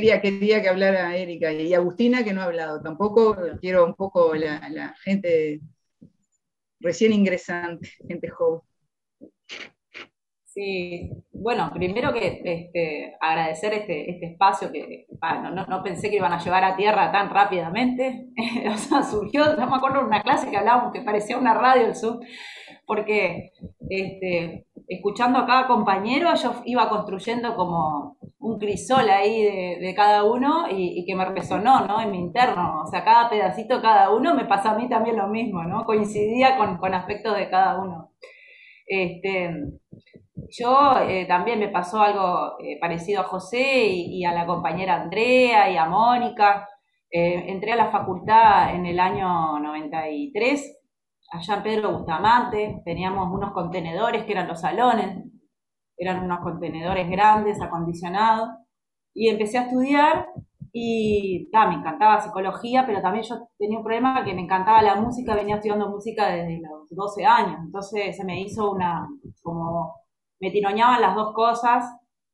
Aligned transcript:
quería, 0.00 0.20
quería 0.20 0.62
que 0.62 0.68
hablara 0.68 1.14
Erika 1.16 1.52
y 1.52 1.74
Agustina 1.74 2.24
que 2.24 2.32
no 2.32 2.40
ha 2.40 2.44
hablado. 2.44 2.80
Tampoco 2.80 3.36
quiero 3.60 3.84
un 3.84 3.94
poco 3.94 4.34
la, 4.34 4.94
gente 5.04 5.60
recién 6.80 7.12
ingresante, 7.12 7.90
gente 8.08 8.28
joven. 8.30 8.62
Sí, 10.46 11.12
bueno, 11.30 11.70
primero 11.72 12.12
que 12.12 12.26
este, 12.26 13.16
agradecer 13.20 13.72
este, 13.72 14.10
este 14.10 14.26
espacio 14.32 14.72
que 14.72 15.06
no, 15.68 15.82
pensé 15.84 16.10
que 16.10 16.16
iban 16.16 16.32
a 16.32 16.42
llevar 16.42 16.64
a 16.64 16.76
tierra 16.76 17.12
tan 17.12 17.30
rápidamente. 17.30 18.26
o 18.72 18.76
sea, 18.76 19.02
surgió, 19.02 19.56
no 19.56 19.68
me 19.68 19.76
acuerdo, 19.76 20.04
una 20.04 20.22
clase 20.22 20.50
que 20.50 20.56
hablábamos 20.56 20.92
que 20.92 21.02
parecía 21.02 21.38
una 21.38 21.54
radio 21.54 21.86
el 21.86 21.94
Zoom, 21.94 22.20
porque 22.84 23.52
este, 23.88 24.66
escuchando 24.88 25.38
a 25.38 25.46
cada 25.46 25.68
compañero 25.68 26.34
yo 26.34 26.62
iba 26.64 26.88
construyendo 26.88 27.54
como 27.54 28.16
un 28.40 28.58
crisol 28.58 29.08
ahí 29.10 29.42
de, 29.80 29.94
cada 29.94 30.24
uno 30.24 30.64
y, 30.70 31.04
que 31.06 31.14
me 31.14 31.26
resonó, 31.26 31.86
¿no? 31.86 32.00
En 32.00 32.10
mi 32.10 32.18
interno. 32.18 32.82
O 32.82 32.86
sea, 32.86 33.04
cada 33.04 33.28
pedacito, 33.28 33.82
cada 33.82 34.10
uno 34.10 34.34
me 34.34 34.46
pasa 34.46 34.70
a 34.70 34.76
mí 34.76 34.88
también 34.88 35.16
lo 35.16 35.28
mismo, 35.28 35.62
¿no? 35.64 35.84
Coincidía 35.84 36.56
con, 36.56 36.94
aspectos 36.94 37.36
de 37.36 37.50
cada 37.50 37.78
uno. 37.80 38.12
Este, 38.86 39.50
yo 40.48 40.98
eh, 41.06 41.26
también 41.26 41.58
me 41.60 41.68
pasó 41.68 42.00
algo 42.00 42.58
eh, 42.60 42.78
parecido 42.80 43.20
a 43.20 43.24
José 43.24 43.86
y, 43.88 44.24
a 44.24 44.32
la 44.32 44.46
compañera 44.46 45.02
Andrea 45.02 45.70
y 45.70 45.76
a 45.76 45.86
Mónica. 45.86 46.66
Eh, 47.10 47.44
entré 47.48 47.72
a 47.72 47.76
la 47.76 47.90
facultad 47.90 48.74
en 48.74 48.86
el 48.86 49.00
año 49.00 49.58
93, 49.58 50.78
allá 51.32 51.56
en 51.56 51.62
Pedro 51.62 51.92
Bustamante, 51.92 52.82
teníamos 52.84 53.28
unos 53.32 53.52
contenedores 53.52 54.24
que 54.24 54.32
eran 54.32 54.48
los 54.48 54.60
salones, 54.60 55.29
eran 56.00 56.24
unos 56.24 56.40
contenedores 56.40 57.08
grandes, 57.10 57.60
acondicionados, 57.60 58.48
y 59.14 59.28
empecé 59.28 59.58
a 59.58 59.62
estudiar 59.62 60.26
y 60.72 61.50
me 61.52 61.74
encantaba 61.74 62.20
psicología, 62.20 62.84
pero 62.86 63.02
también 63.02 63.24
yo 63.28 63.48
tenía 63.58 63.78
un 63.78 63.84
problema 63.84 64.24
que 64.24 64.32
me 64.32 64.42
encantaba 64.42 64.82
la 64.82 64.96
música, 64.96 65.34
venía 65.34 65.56
estudiando 65.56 65.90
música 65.90 66.28
desde 66.28 66.60
los 66.62 66.88
12 66.88 67.26
años, 67.26 67.58
entonces 67.64 68.16
se 68.16 68.24
me 68.24 68.40
hizo 68.40 68.70
una, 68.70 69.06
como 69.42 69.94
me 70.40 70.50
tiroñaban 70.50 71.02
las 71.02 71.14
dos 71.14 71.34
cosas 71.34 71.84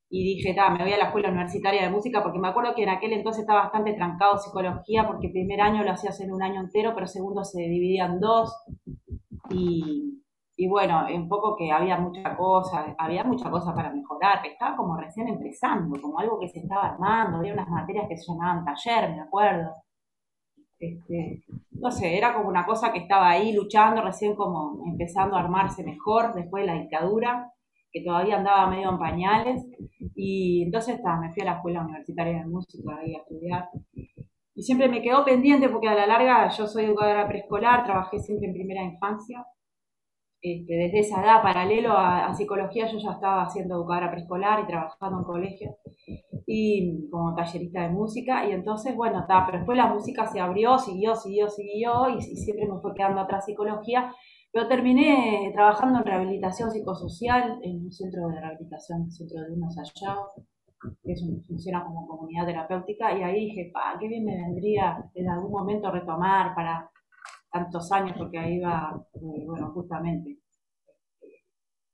y 0.08 0.36
dije, 0.36 0.54
ta, 0.54 0.70
me 0.70 0.84
voy 0.84 0.92
a 0.92 0.98
la 0.98 1.06
escuela 1.06 1.30
universitaria 1.30 1.82
de 1.82 1.90
música 1.90 2.22
porque 2.22 2.38
me 2.38 2.48
acuerdo 2.48 2.74
que 2.74 2.84
en 2.84 2.90
aquel 2.90 3.14
entonces 3.14 3.40
estaba 3.40 3.62
bastante 3.62 3.94
trancado 3.94 4.38
psicología 4.38 5.06
porque 5.08 5.30
primer 5.30 5.60
año 5.60 5.82
lo 5.82 5.90
hacías 5.90 6.20
en 6.20 6.32
un 6.32 6.42
año 6.42 6.60
entero, 6.60 6.92
pero 6.94 7.08
segundo 7.08 7.42
se 7.42 7.62
dividía 7.62 8.06
en 8.06 8.20
dos 8.20 8.54
y, 9.50 10.22
y 10.56 10.68
bueno, 10.68 11.06
un 11.14 11.28
poco 11.28 11.54
que 11.54 11.70
había 11.70 11.98
mucha 11.98 12.36
cosa, 12.36 12.94
había 12.98 13.24
mucha 13.24 13.50
cosa 13.50 13.74
para 13.74 13.92
mejorar, 13.92 14.44
estaba 14.46 14.76
como 14.76 14.96
recién 14.96 15.28
empezando, 15.28 16.00
como 16.00 16.18
algo 16.18 16.40
que 16.40 16.48
se 16.48 16.60
estaba 16.60 16.88
armando, 16.88 17.38
había 17.38 17.52
unas 17.52 17.68
materias 17.68 18.06
que 18.08 18.16
se 18.16 18.32
llamaban 18.32 18.64
taller, 18.64 19.10
me 19.10 19.20
acuerdo. 19.20 19.74
Este, 20.78 21.44
no 21.72 21.90
sé, 21.90 22.16
era 22.16 22.34
como 22.34 22.48
una 22.48 22.64
cosa 22.64 22.92
que 22.92 23.00
estaba 23.00 23.30
ahí 23.30 23.52
luchando, 23.52 24.02
recién 24.02 24.34
como 24.34 24.82
empezando 24.86 25.36
a 25.36 25.40
armarse 25.40 25.84
mejor 25.84 26.34
después 26.34 26.62
de 26.62 26.72
la 26.72 26.80
dictadura 26.80 27.52
que 27.96 28.02
todavía 28.02 28.36
andaba 28.36 28.68
medio 28.68 28.90
en 28.90 28.98
pañales. 28.98 29.66
Y 30.14 30.64
entonces 30.64 31.00
me 31.20 31.32
fui 31.32 31.42
a 31.42 31.46
la 31.46 31.56
escuela 31.56 31.82
universitaria 31.82 32.38
de 32.38 32.46
música 32.46 32.96
ahí 32.98 33.14
a 33.14 33.18
estudiar. 33.18 33.68
Y 34.54 34.62
siempre 34.62 34.88
me 34.88 35.02
quedó 35.02 35.24
pendiente 35.24 35.68
porque 35.68 35.88
a 35.88 35.94
la 35.94 36.06
larga 36.06 36.48
yo 36.48 36.66
soy 36.66 36.84
educadora 36.84 37.28
preescolar, 37.28 37.84
trabajé 37.84 38.18
siempre 38.18 38.48
en 38.48 38.54
primera 38.54 38.82
infancia. 38.82 39.46
Este, 40.48 40.74
desde 40.76 41.00
esa 41.00 41.22
edad, 41.24 41.42
paralelo 41.42 41.92
a, 41.92 42.32
psicología, 42.32 42.86
yo 42.86 42.98
ya 42.98 43.10
estaba 43.10 43.42
haciendo 43.42 43.74
educadora 43.74 44.12
preescolar 44.12 44.60
y 44.62 44.66
trabajando 44.68 45.18
en 45.18 45.24
colegio 45.24 45.76
y 46.46 47.08
como 47.10 47.34
tallerista 47.34 47.82
de 47.82 47.88
música. 47.88 48.48
Y 48.48 48.52
entonces, 48.52 48.94
bueno, 48.94 49.20
está, 49.20 49.44
pero 49.44 49.58
después 49.58 49.76
la 49.76 49.92
música 49.92 50.24
se 50.26 50.38
abrió, 50.38 50.78
siguió, 50.78 51.16
siguió, 51.16 51.48
siguió 51.48 52.08
y, 52.10 52.18
y 52.18 52.36
siempre 52.36 52.68
me 52.68 52.80
fue 52.80 52.94
quedando 52.94 53.22
atrás 53.22 53.44
psicología 53.44 54.12
pero 54.52 54.68
terminé 54.68 55.50
trabajando 55.52 55.98
en 55.98 56.04
rehabilitación 56.06 56.70
psicosocial 56.70 57.58
en 57.62 57.84
un 57.84 57.92
centro 57.92 58.26
de 58.28 58.40
rehabilitación, 58.40 59.02
el 59.02 59.10
centro 59.10 59.42
de 59.42 59.52
unos 59.52 59.76
allá, 59.76 60.16
que 61.02 61.12
es 61.12 61.22
funciona 61.46 61.84
como 61.84 62.06
comunidad 62.06 62.46
terapéutica, 62.46 63.18
y 63.18 63.22
ahí 63.22 63.48
dije, 63.48 63.70
pa, 63.74 63.98
qué 64.00 64.08
bien 64.08 64.24
me 64.24 64.34
vendría 64.34 64.96
en 65.12 65.28
algún 65.28 65.50
momento 65.50 65.90
retomar 65.90 66.54
para 66.54 66.90
tantos 67.56 67.90
años, 67.92 68.16
porque 68.18 68.38
ahí 68.38 68.60
va, 68.60 69.02
eh, 69.14 69.44
bueno, 69.46 69.70
justamente, 69.72 70.38
eh, 71.22 71.42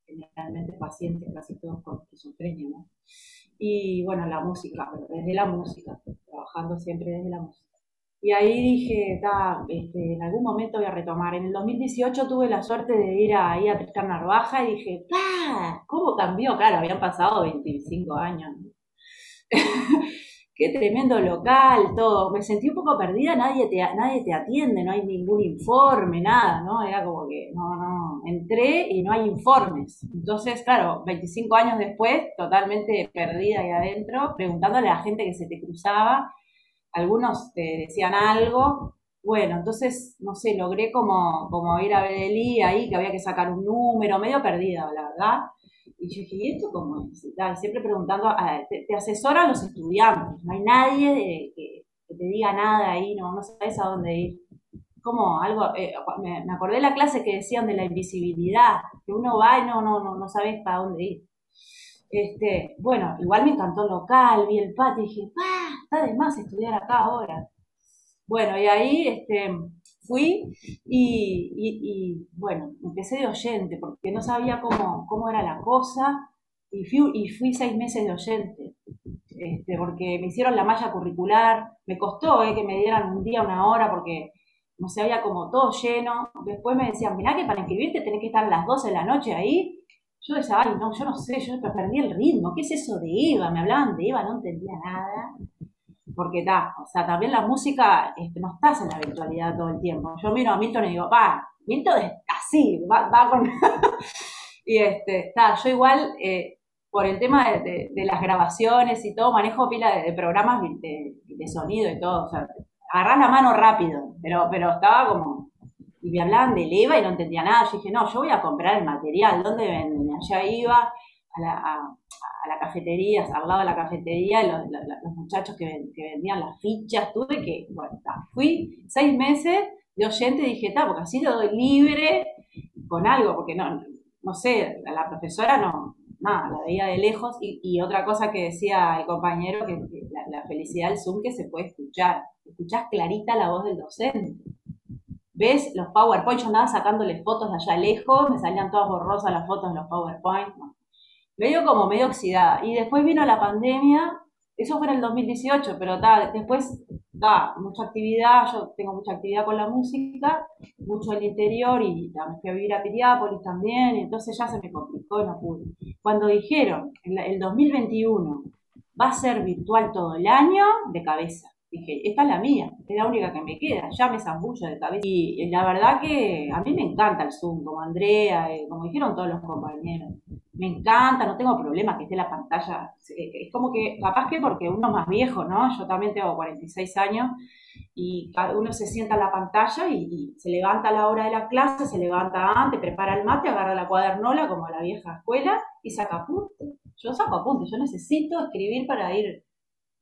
generalmente 0.06 0.72
pacientes, 0.78 1.32
casi 1.32 1.58
todos 1.60 1.82
con 1.82 2.02
esquizofrenia, 2.02 2.68
¿no? 2.68 2.88
Y 3.58 4.04
bueno, 4.04 4.26
la 4.26 4.40
música, 4.40 4.90
pero 4.92 5.06
desde 5.08 5.34
la 5.34 5.46
música, 5.46 6.00
trabajando 6.26 6.78
siempre 6.78 7.10
desde 7.12 7.30
la 7.30 7.40
música. 7.40 7.68
Y 8.20 8.32
ahí 8.32 8.62
dije, 8.62 9.20
este, 9.68 10.14
en 10.14 10.22
algún 10.22 10.44
momento 10.44 10.78
voy 10.78 10.86
a 10.86 10.92
retomar. 10.92 11.34
En 11.34 11.46
el 11.46 11.52
2018 11.52 12.28
tuve 12.28 12.48
la 12.48 12.62
suerte 12.62 12.92
de 12.92 13.20
ir 13.20 13.34
ahí 13.34 13.68
a 13.68 13.76
Tristan 13.78 14.08
Narvaja 14.08 14.64
y 14.64 14.76
dije, 14.76 15.06
¡pa! 15.10 15.84
¿Cómo 15.88 16.16
cambió? 16.16 16.56
Claro, 16.56 16.76
habían 16.78 17.00
pasado 17.00 17.42
25 17.42 18.14
años. 18.16 18.52
Qué 20.62 20.78
tremendo 20.78 21.18
local, 21.18 21.94
todo. 21.96 22.30
Me 22.30 22.40
sentí 22.40 22.68
un 22.68 22.76
poco 22.76 22.96
perdida, 22.96 23.34
nadie 23.34 23.66
te, 23.66 23.78
nadie 23.78 24.22
te 24.22 24.32
atiende, 24.32 24.84
no 24.84 24.92
hay 24.92 25.04
ningún 25.04 25.40
informe, 25.42 26.20
nada, 26.20 26.60
¿no? 26.62 26.82
Era 26.82 27.04
como 27.04 27.26
que, 27.28 27.50
no, 27.52 27.74
no, 27.74 28.22
entré 28.26 28.86
y 28.88 29.02
no 29.02 29.12
hay 29.12 29.28
informes. 29.28 30.06
Entonces, 30.14 30.62
claro, 30.62 31.02
25 31.04 31.56
años 31.56 31.78
después, 31.78 32.28
totalmente 32.36 33.10
perdida 33.12 33.60
ahí 33.60 33.70
adentro, 33.70 34.34
preguntándole 34.36 34.88
a 34.88 34.94
la 34.94 35.02
gente 35.02 35.24
que 35.24 35.34
se 35.34 35.48
te 35.48 35.60
cruzaba 35.60 36.32
algunos 36.92 37.52
te 37.54 37.86
decían 37.86 38.14
algo. 38.14 38.94
Bueno, 39.24 39.56
entonces, 39.56 40.16
no 40.20 40.34
sé, 40.34 40.56
logré 40.56 40.90
como, 40.92 41.48
como 41.50 41.78
ir 41.80 41.94
a 41.94 42.02
Bedelí 42.02 42.60
ahí, 42.60 42.88
que 42.88 42.96
había 42.96 43.12
que 43.12 43.20
sacar 43.20 43.52
un 43.52 43.64
número, 43.64 44.18
medio 44.18 44.42
perdida, 44.42 44.88
la 44.94 45.08
verdad. 45.10 45.38
Y 46.02 46.08
yo 46.08 46.20
dije, 46.22 46.36
¿y 46.36 46.52
esto 46.56 46.68
cómo 46.72 47.08
es? 47.12 47.20
siempre 47.60 47.80
preguntando, 47.80 48.34
te, 48.68 48.92
asesoran 48.92 49.50
los 49.50 49.62
estudiantes, 49.62 50.42
no 50.42 50.52
hay 50.52 50.60
nadie 50.60 51.52
que, 51.54 51.84
te 52.08 52.24
diga 52.24 52.52
nada 52.52 52.90
ahí, 52.90 53.14
no, 53.14 53.32
no 53.32 53.40
sabes 53.40 53.80
a 53.80 53.86
dónde 53.86 54.12
ir. 54.12 54.40
Como 55.00 55.40
algo, 55.40 55.62
eh, 55.76 55.94
me, 56.20 56.52
acordé 56.52 56.76
de 56.76 56.82
la 56.82 56.94
clase 56.94 57.22
que 57.22 57.36
decían 57.36 57.68
de 57.68 57.74
la 57.74 57.84
invisibilidad, 57.84 58.78
que 59.06 59.12
uno 59.12 59.38
va 59.38 59.60
y 59.60 59.66
no, 59.66 59.80
no, 59.80 60.02
no, 60.02 60.16
no 60.16 60.28
sabes 60.28 60.60
para 60.64 60.78
dónde 60.78 61.04
ir. 61.04 61.22
Este, 62.10 62.74
bueno, 62.80 63.16
igual 63.20 63.44
me 63.44 63.52
encantó 63.52 63.84
el 63.84 63.90
local, 63.90 64.48
vi 64.48 64.58
el 64.58 64.74
patio 64.74 65.04
y 65.04 65.06
dije, 65.06 65.30
¡pah! 65.32 65.72
Está 65.84 66.04
de 66.04 66.14
más 66.14 66.36
estudiar 66.36 66.74
acá 66.74 67.04
ahora. 67.04 67.48
Bueno, 68.26 68.58
y 68.58 68.66
ahí 68.66 69.08
este, 69.08 69.50
fui 70.06 70.52
y, 70.84 72.26
bueno, 72.32 72.72
empecé 72.82 73.18
de 73.18 73.26
oyente 73.26 73.78
porque 73.78 74.10
no 74.12 74.20
sabía 74.22 74.60
cómo, 74.60 75.06
cómo 75.08 75.28
era 75.28 75.42
la 75.42 75.60
cosa 75.60 76.30
y 76.70 76.84
fui, 76.84 77.10
y 77.14 77.28
fui 77.28 77.52
seis 77.54 77.76
meses 77.76 78.04
de 78.04 78.12
oyente. 78.12 78.74
Este, 79.28 79.76
porque 79.76 80.18
me 80.20 80.28
hicieron 80.28 80.56
la 80.56 80.64
malla 80.64 80.92
curricular, 80.92 81.66
me 81.86 81.98
costó 81.98 82.42
eh, 82.44 82.54
que 82.54 82.64
me 82.64 82.78
dieran 82.78 83.16
un 83.16 83.24
día, 83.24 83.42
una 83.42 83.66
hora, 83.66 83.90
porque 83.90 84.30
no 84.78 84.88
se 84.88 85.02
había 85.02 85.22
como 85.22 85.50
todo 85.50 85.72
lleno. 85.72 86.30
Después 86.46 86.76
me 86.76 86.86
decían, 86.86 87.16
mirá 87.16 87.36
que 87.36 87.44
para 87.44 87.60
inscribirte 87.60 88.02
tenés 88.02 88.20
que 88.20 88.26
estar 88.26 88.44
a 88.44 88.50
las 88.50 88.66
12 88.66 88.88
de 88.88 88.94
la 88.94 89.04
noche 89.04 89.34
ahí 89.34 89.82
yo 90.24 90.36
decía, 90.36 90.60
ay, 90.60 90.74
no, 90.78 90.92
yo 90.96 91.04
no 91.04 91.16
sé, 91.16 91.40
yo 91.40 91.60
perdí 91.60 91.98
el 91.98 92.14
ritmo. 92.14 92.54
¿Qué 92.54 92.60
es 92.60 92.70
eso 92.70 92.98
de 93.00 93.08
Eva? 93.34 93.50
Me 93.50 93.60
hablaban 93.60 93.96
de 93.96 94.08
Eva, 94.08 94.22
no 94.22 94.36
entendía 94.36 94.72
nada. 94.84 95.34
Porque 96.14 96.40
está, 96.40 96.74
o 96.82 96.86
sea, 96.86 97.06
también 97.06 97.32
la 97.32 97.46
música, 97.46 98.12
este, 98.16 98.40
no 98.40 98.54
estás 98.54 98.82
en 98.82 98.88
la 98.88 98.98
virtualidad 98.98 99.56
todo 99.56 99.68
el 99.68 99.80
tiempo. 99.80 100.14
Yo 100.22 100.30
miro 100.32 100.52
a 100.52 100.56
Milton 100.56 100.84
y 100.84 100.90
digo, 100.90 101.08
pa, 101.08 101.48
Milton 101.66 101.98
es 102.02 102.12
así, 102.28 102.80
va, 102.90 103.08
va 103.08 103.30
con. 103.30 103.44
y 104.64 104.78
este, 104.78 105.28
está, 105.28 105.54
yo 105.54 105.70
igual, 105.70 106.14
eh, 106.22 106.58
por 106.90 107.06
el 107.06 107.18
tema 107.18 107.50
de, 107.50 107.90
las 108.04 108.20
grabaciones 108.20 109.04
y 109.04 109.14
todo, 109.14 109.32
manejo 109.32 109.68
pila 109.68 110.02
de, 110.02 110.12
programas 110.12 110.62
de, 110.80 111.48
sonido 111.48 111.90
y 111.90 111.98
todo. 111.98 112.26
O 112.26 112.28
sea, 112.28 112.46
agarrás 112.92 113.18
la 113.18 113.28
mano 113.28 113.54
rápido, 113.54 114.16
pero, 114.22 114.48
pero 114.50 114.70
estaba 114.72 115.08
como 115.08 115.52
y 116.02 116.10
me 116.10 116.20
hablaban 116.20 116.54
de 116.54 116.66
leva 116.66 116.98
y 116.98 117.02
no 117.02 117.10
entendía 117.10 117.44
nada. 117.44 117.64
Yo 117.70 117.78
dije, 117.78 117.90
no, 117.90 118.06
yo 118.12 118.20
voy 118.20 118.30
a 118.30 118.42
comprar 118.42 118.78
el 118.78 118.84
material, 118.84 119.42
¿dónde 119.42 119.66
venden? 119.66 120.10
Allá 120.16 120.44
iba 120.44 120.92
a 121.34 121.40
la, 121.40 121.52
a, 121.52 121.96
la 122.48 122.58
cafetería, 122.58 123.24
al 123.24 123.46
lado 123.46 123.60
de 123.60 123.66
la 123.66 123.76
cafetería, 123.76 124.42
los, 124.42 124.70
los, 124.70 125.14
muchachos 125.14 125.56
que, 125.56 125.90
vendían 125.96 126.40
las 126.40 126.60
fichas, 126.60 127.12
tuve 127.12 127.42
que, 127.42 127.66
bueno, 127.70 128.00
fui 128.32 128.84
seis 128.88 129.16
meses 129.16 129.58
de 129.94 130.06
oyente 130.06 130.42
y 130.42 130.54
dije, 130.54 130.68
está, 130.68 130.86
porque 130.86 131.02
así 131.02 131.20
lo 131.20 131.34
doy 131.34 131.56
libre 131.56 132.26
con 132.88 133.06
algo, 133.06 133.34
porque 133.36 133.54
no, 133.54 133.82
no 134.22 134.34
sé, 134.34 134.82
la, 134.84 135.08
profesora 135.08 135.58
no, 135.58 135.96
nada, 136.20 136.50
la 136.50 136.58
veía 136.66 136.86
de 136.86 136.98
lejos. 136.98 137.36
Y, 137.40 137.80
otra 137.80 138.04
cosa 138.04 138.30
que 138.30 138.44
decía 138.44 138.98
el 139.00 139.06
compañero, 139.06 139.66
que, 139.66 139.78
la, 140.30 140.42
felicidad 140.46 140.88
del 140.88 140.98
Zoom 140.98 141.22
que 141.22 141.32
se 141.32 141.48
puede 141.48 141.66
escuchar, 141.66 142.22
escuchás 142.44 142.86
clarita 142.90 143.36
la 143.36 143.50
voz 143.50 143.64
del 143.64 143.78
docente 143.78 144.36
ves 145.34 145.72
los 145.74 145.88
PowerPoint, 145.88 146.40
yo 146.40 146.46
andaba 146.46 146.68
sacándole 146.68 147.22
fotos 147.22 147.50
de 147.50 147.56
allá 147.56 147.80
lejos, 147.80 148.30
me 148.30 148.38
salían 148.38 148.70
todas 148.70 148.88
borrosas 148.88 149.32
las 149.32 149.46
fotos 149.46 149.72
de 149.72 149.80
los 149.80 149.88
PowerPoint, 149.88 150.54
medio 151.36 151.64
como 151.64 151.86
medio 151.86 152.06
oxidada. 152.06 152.64
Y 152.64 152.74
después 152.74 153.04
vino 153.04 153.24
la 153.24 153.40
pandemia 153.40 154.18
Eso 154.56 154.78
fue 154.78 154.88
en 154.88 154.94
el 154.94 155.00
2018, 155.00 155.76
pero 155.78 156.00
ta, 156.00 156.30
después, 156.32 156.84
da 157.12 157.54
mucha 157.58 157.84
actividad, 157.84 158.46
yo 158.52 158.72
tengo 158.76 158.94
mucha 158.94 159.12
actividad 159.12 159.44
con 159.44 159.56
la 159.56 159.68
música, 159.68 160.46
mucho 160.78 161.12
el 161.12 161.22
interior 161.22 161.80
y 161.82 162.12
me 162.12 162.40
fui 162.40 162.50
a 162.50 162.52
vivir 162.54 162.74
a 162.74 162.82
Piriápolis 162.82 163.42
también, 163.42 163.96
entonces 163.96 164.36
ya 164.36 164.48
se 164.48 164.60
me 164.60 164.72
complicó 164.72 165.22
y 165.22 165.26
no 165.26 165.38
pude. 165.40 165.64
Cuando 166.02 166.26
dijeron, 166.26 166.92
en 167.04 167.18
el 167.18 167.38
2021, 167.38 168.42
va 169.00 169.08
a 169.08 169.12
ser 169.12 169.44
virtual 169.44 169.90
todo 169.92 170.16
el 170.16 170.26
año, 170.26 170.64
de 170.92 171.02
cabeza. 171.02 171.48
Dije, 171.70 172.06
esta 172.06 172.22
es 172.22 172.28
la 172.28 172.40
mía, 172.40 172.70
es 172.86 172.96
la 172.96 173.06
única 173.06 173.32
que 173.32 173.40
me 173.40 173.58
queda, 173.58 173.88
ya 173.96 174.10
me 174.10 174.18
zambullo 174.18 174.68
de 174.68 174.78
cabeza. 174.78 175.00
Y 175.04 175.48
la 175.48 175.64
verdad 175.64 176.00
que 176.00 176.50
a 176.52 176.60
mí 176.60 176.74
me 176.74 176.82
encanta 176.82 177.24
el 177.24 177.32
Zoom, 177.32 177.64
como 177.64 177.80
Andrea, 177.80 178.54
eh, 178.54 178.66
como 178.68 178.84
dijeron 178.84 179.14
todos 179.14 179.28
los 179.28 179.40
compañeros. 179.40 180.12
Me 180.54 180.66
encanta, 180.66 181.26
no 181.26 181.36
tengo 181.36 181.56
problema 181.56 181.96
que 181.96 182.04
esté 182.04 182.14
la 182.14 182.28
pantalla. 182.28 182.94
Es 183.08 183.50
como 183.50 183.72
que, 183.72 183.98
capaz 184.00 184.28
que 184.28 184.40
porque 184.40 184.68
uno 184.68 184.88
es 184.88 184.92
más 184.92 185.08
viejo, 185.08 185.44
¿no? 185.44 185.68
Yo 185.78 185.86
también 185.86 186.12
tengo 186.12 186.36
46 186.36 186.96
años 186.98 187.30
y 187.94 188.30
uno 188.54 188.72
se 188.72 188.86
sienta 188.86 189.14
en 189.14 189.20
la 189.20 189.32
pantalla 189.32 189.88
y, 189.88 190.34
se 190.38 190.50
levanta 190.50 190.90
a 190.90 190.92
la 190.92 191.08
hora 191.08 191.24
de 191.24 191.30
la 191.30 191.48
clase, 191.48 191.86
se 191.86 191.98
levanta 191.98 192.52
antes, 192.52 192.80
prepara 192.80 193.18
el 193.18 193.24
mate, 193.24 193.48
agarra 193.48 193.74
la 193.74 193.88
cuadernola 193.88 194.48
como 194.48 194.66
a 194.66 194.70
la 194.70 194.82
vieja 194.82 195.16
escuela 195.18 195.58
y 195.82 195.90
saca 195.90 196.16
apuntes. 196.16 196.78
Yo 196.96 197.12
saco 197.12 197.36
apuntes, 197.36 197.70
yo 197.70 197.78
necesito 197.78 198.44
escribir 198.44 198.86
para 198.86 199.16
ir 199.16 199.44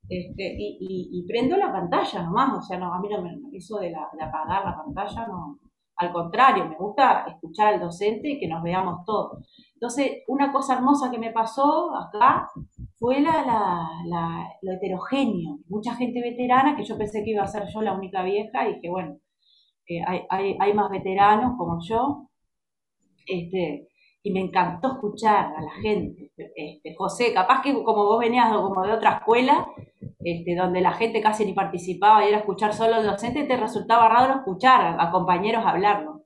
este, 0.08 0.56
y, 0.58 1.24
prendo 1.28 1.56
la 1.56 1.72
pantalla 1.72 2.24
nomás, 2.24 2.58
o 2.58 2.62
sea, 2.62 2.78
no, 2.78 2.92
a 2.92 3.00
mí 3.00 3.08
no 3.08 3.22
me, 3.22 3.38
eso 3.52 3.78
de, 3.78 3.94
apagar 3.94 4.64
la 4.64 4.76
pantalla, 4.76 5.28
no, 5.28 5.58
al 6.00 6.12
contrario, 6.12 6.66
me 6.66 6.76
gusta 6.76 7.26
escuchar 7.28 7.74
al 7.74 7.80
docente 7.80 8.30
y 8.30 8.40
que 8.40 8.48
nos 8.48 8.62
veamos 8.62 9.04
todos. 9.04 9.46
Entonces, 9.74 10.22
una 10.28 10.50
cosa 10.50 10.74
hermosa 10.76 11.10
que 11.10 11.18
me 11.18 11.30
pasó 11.30 11.94
acá 11.94 12.48
fue 12.98 13.20
la, 13.20 13.86
lo 14.62 14.72
heterogéneo, 14.72 15.58
mucha 15.68 15.94
gente 15.94 16.22
veterana, 16.22 16.74
que 16.74 16.84
yo 16.84 16.96
pensé 16.96 17.22
que 17.22 17.32
iba 17.32 17.42
a 17.42 17.48
ser 17.48 17.64
yo 17.68 17.82
la 17.82 17.92
única 17.92 18.22
vieja, 18.22 18.66
y 18.66 18.80
que 18.80 18.88
bueno, 18.88 19.18
eh, 19.86 20.00
hay, 20.30 20.56
hay, 20.58 20.72
más 20.72 20.90
veteranos 20.90 21.58
como 21.58 21.78
yo, 21.82 22.30
este, 23.26 23.89
y 24.22 24.32
me 24.32 24.40
encantó 24.40 24.92
escuchar 24.92 25.54
a 25.56 25.62
la 25.62 25.72
gente. 25.82 26.30
Este, 26.36 26.94
José, 26.96 27.32
capaz 27.32 27.62
que 27.62 27.72
como 27.82 28.04
vos 28.04 28.18
venías 28.18 28.52
como 28.52 28.82
de 28.82 28.92
otra 28.92 29.18
escuela, 29.18 29.66
este, 30.18 30.54
donde 30.54 30.80
la 30.80 30.92
gente 30.92 31.20
casi 31.20 31.44
ni 31.46 31.54
participaba 31.54 32.24
y 32.24 32.28
era 32.28 32.38
escuchar 32.38 32.74
solo 32.74 32.96
al 32.96 33.06
docente, 33.06 33.44
te 33.44 33.56
resultaba 33.56 34.08
raro 34.08 34.40
escuchar 34.40 34.96
a, 34.98 35.10
compañeros 35.10 35.64
hablarlo. 35.64 36.24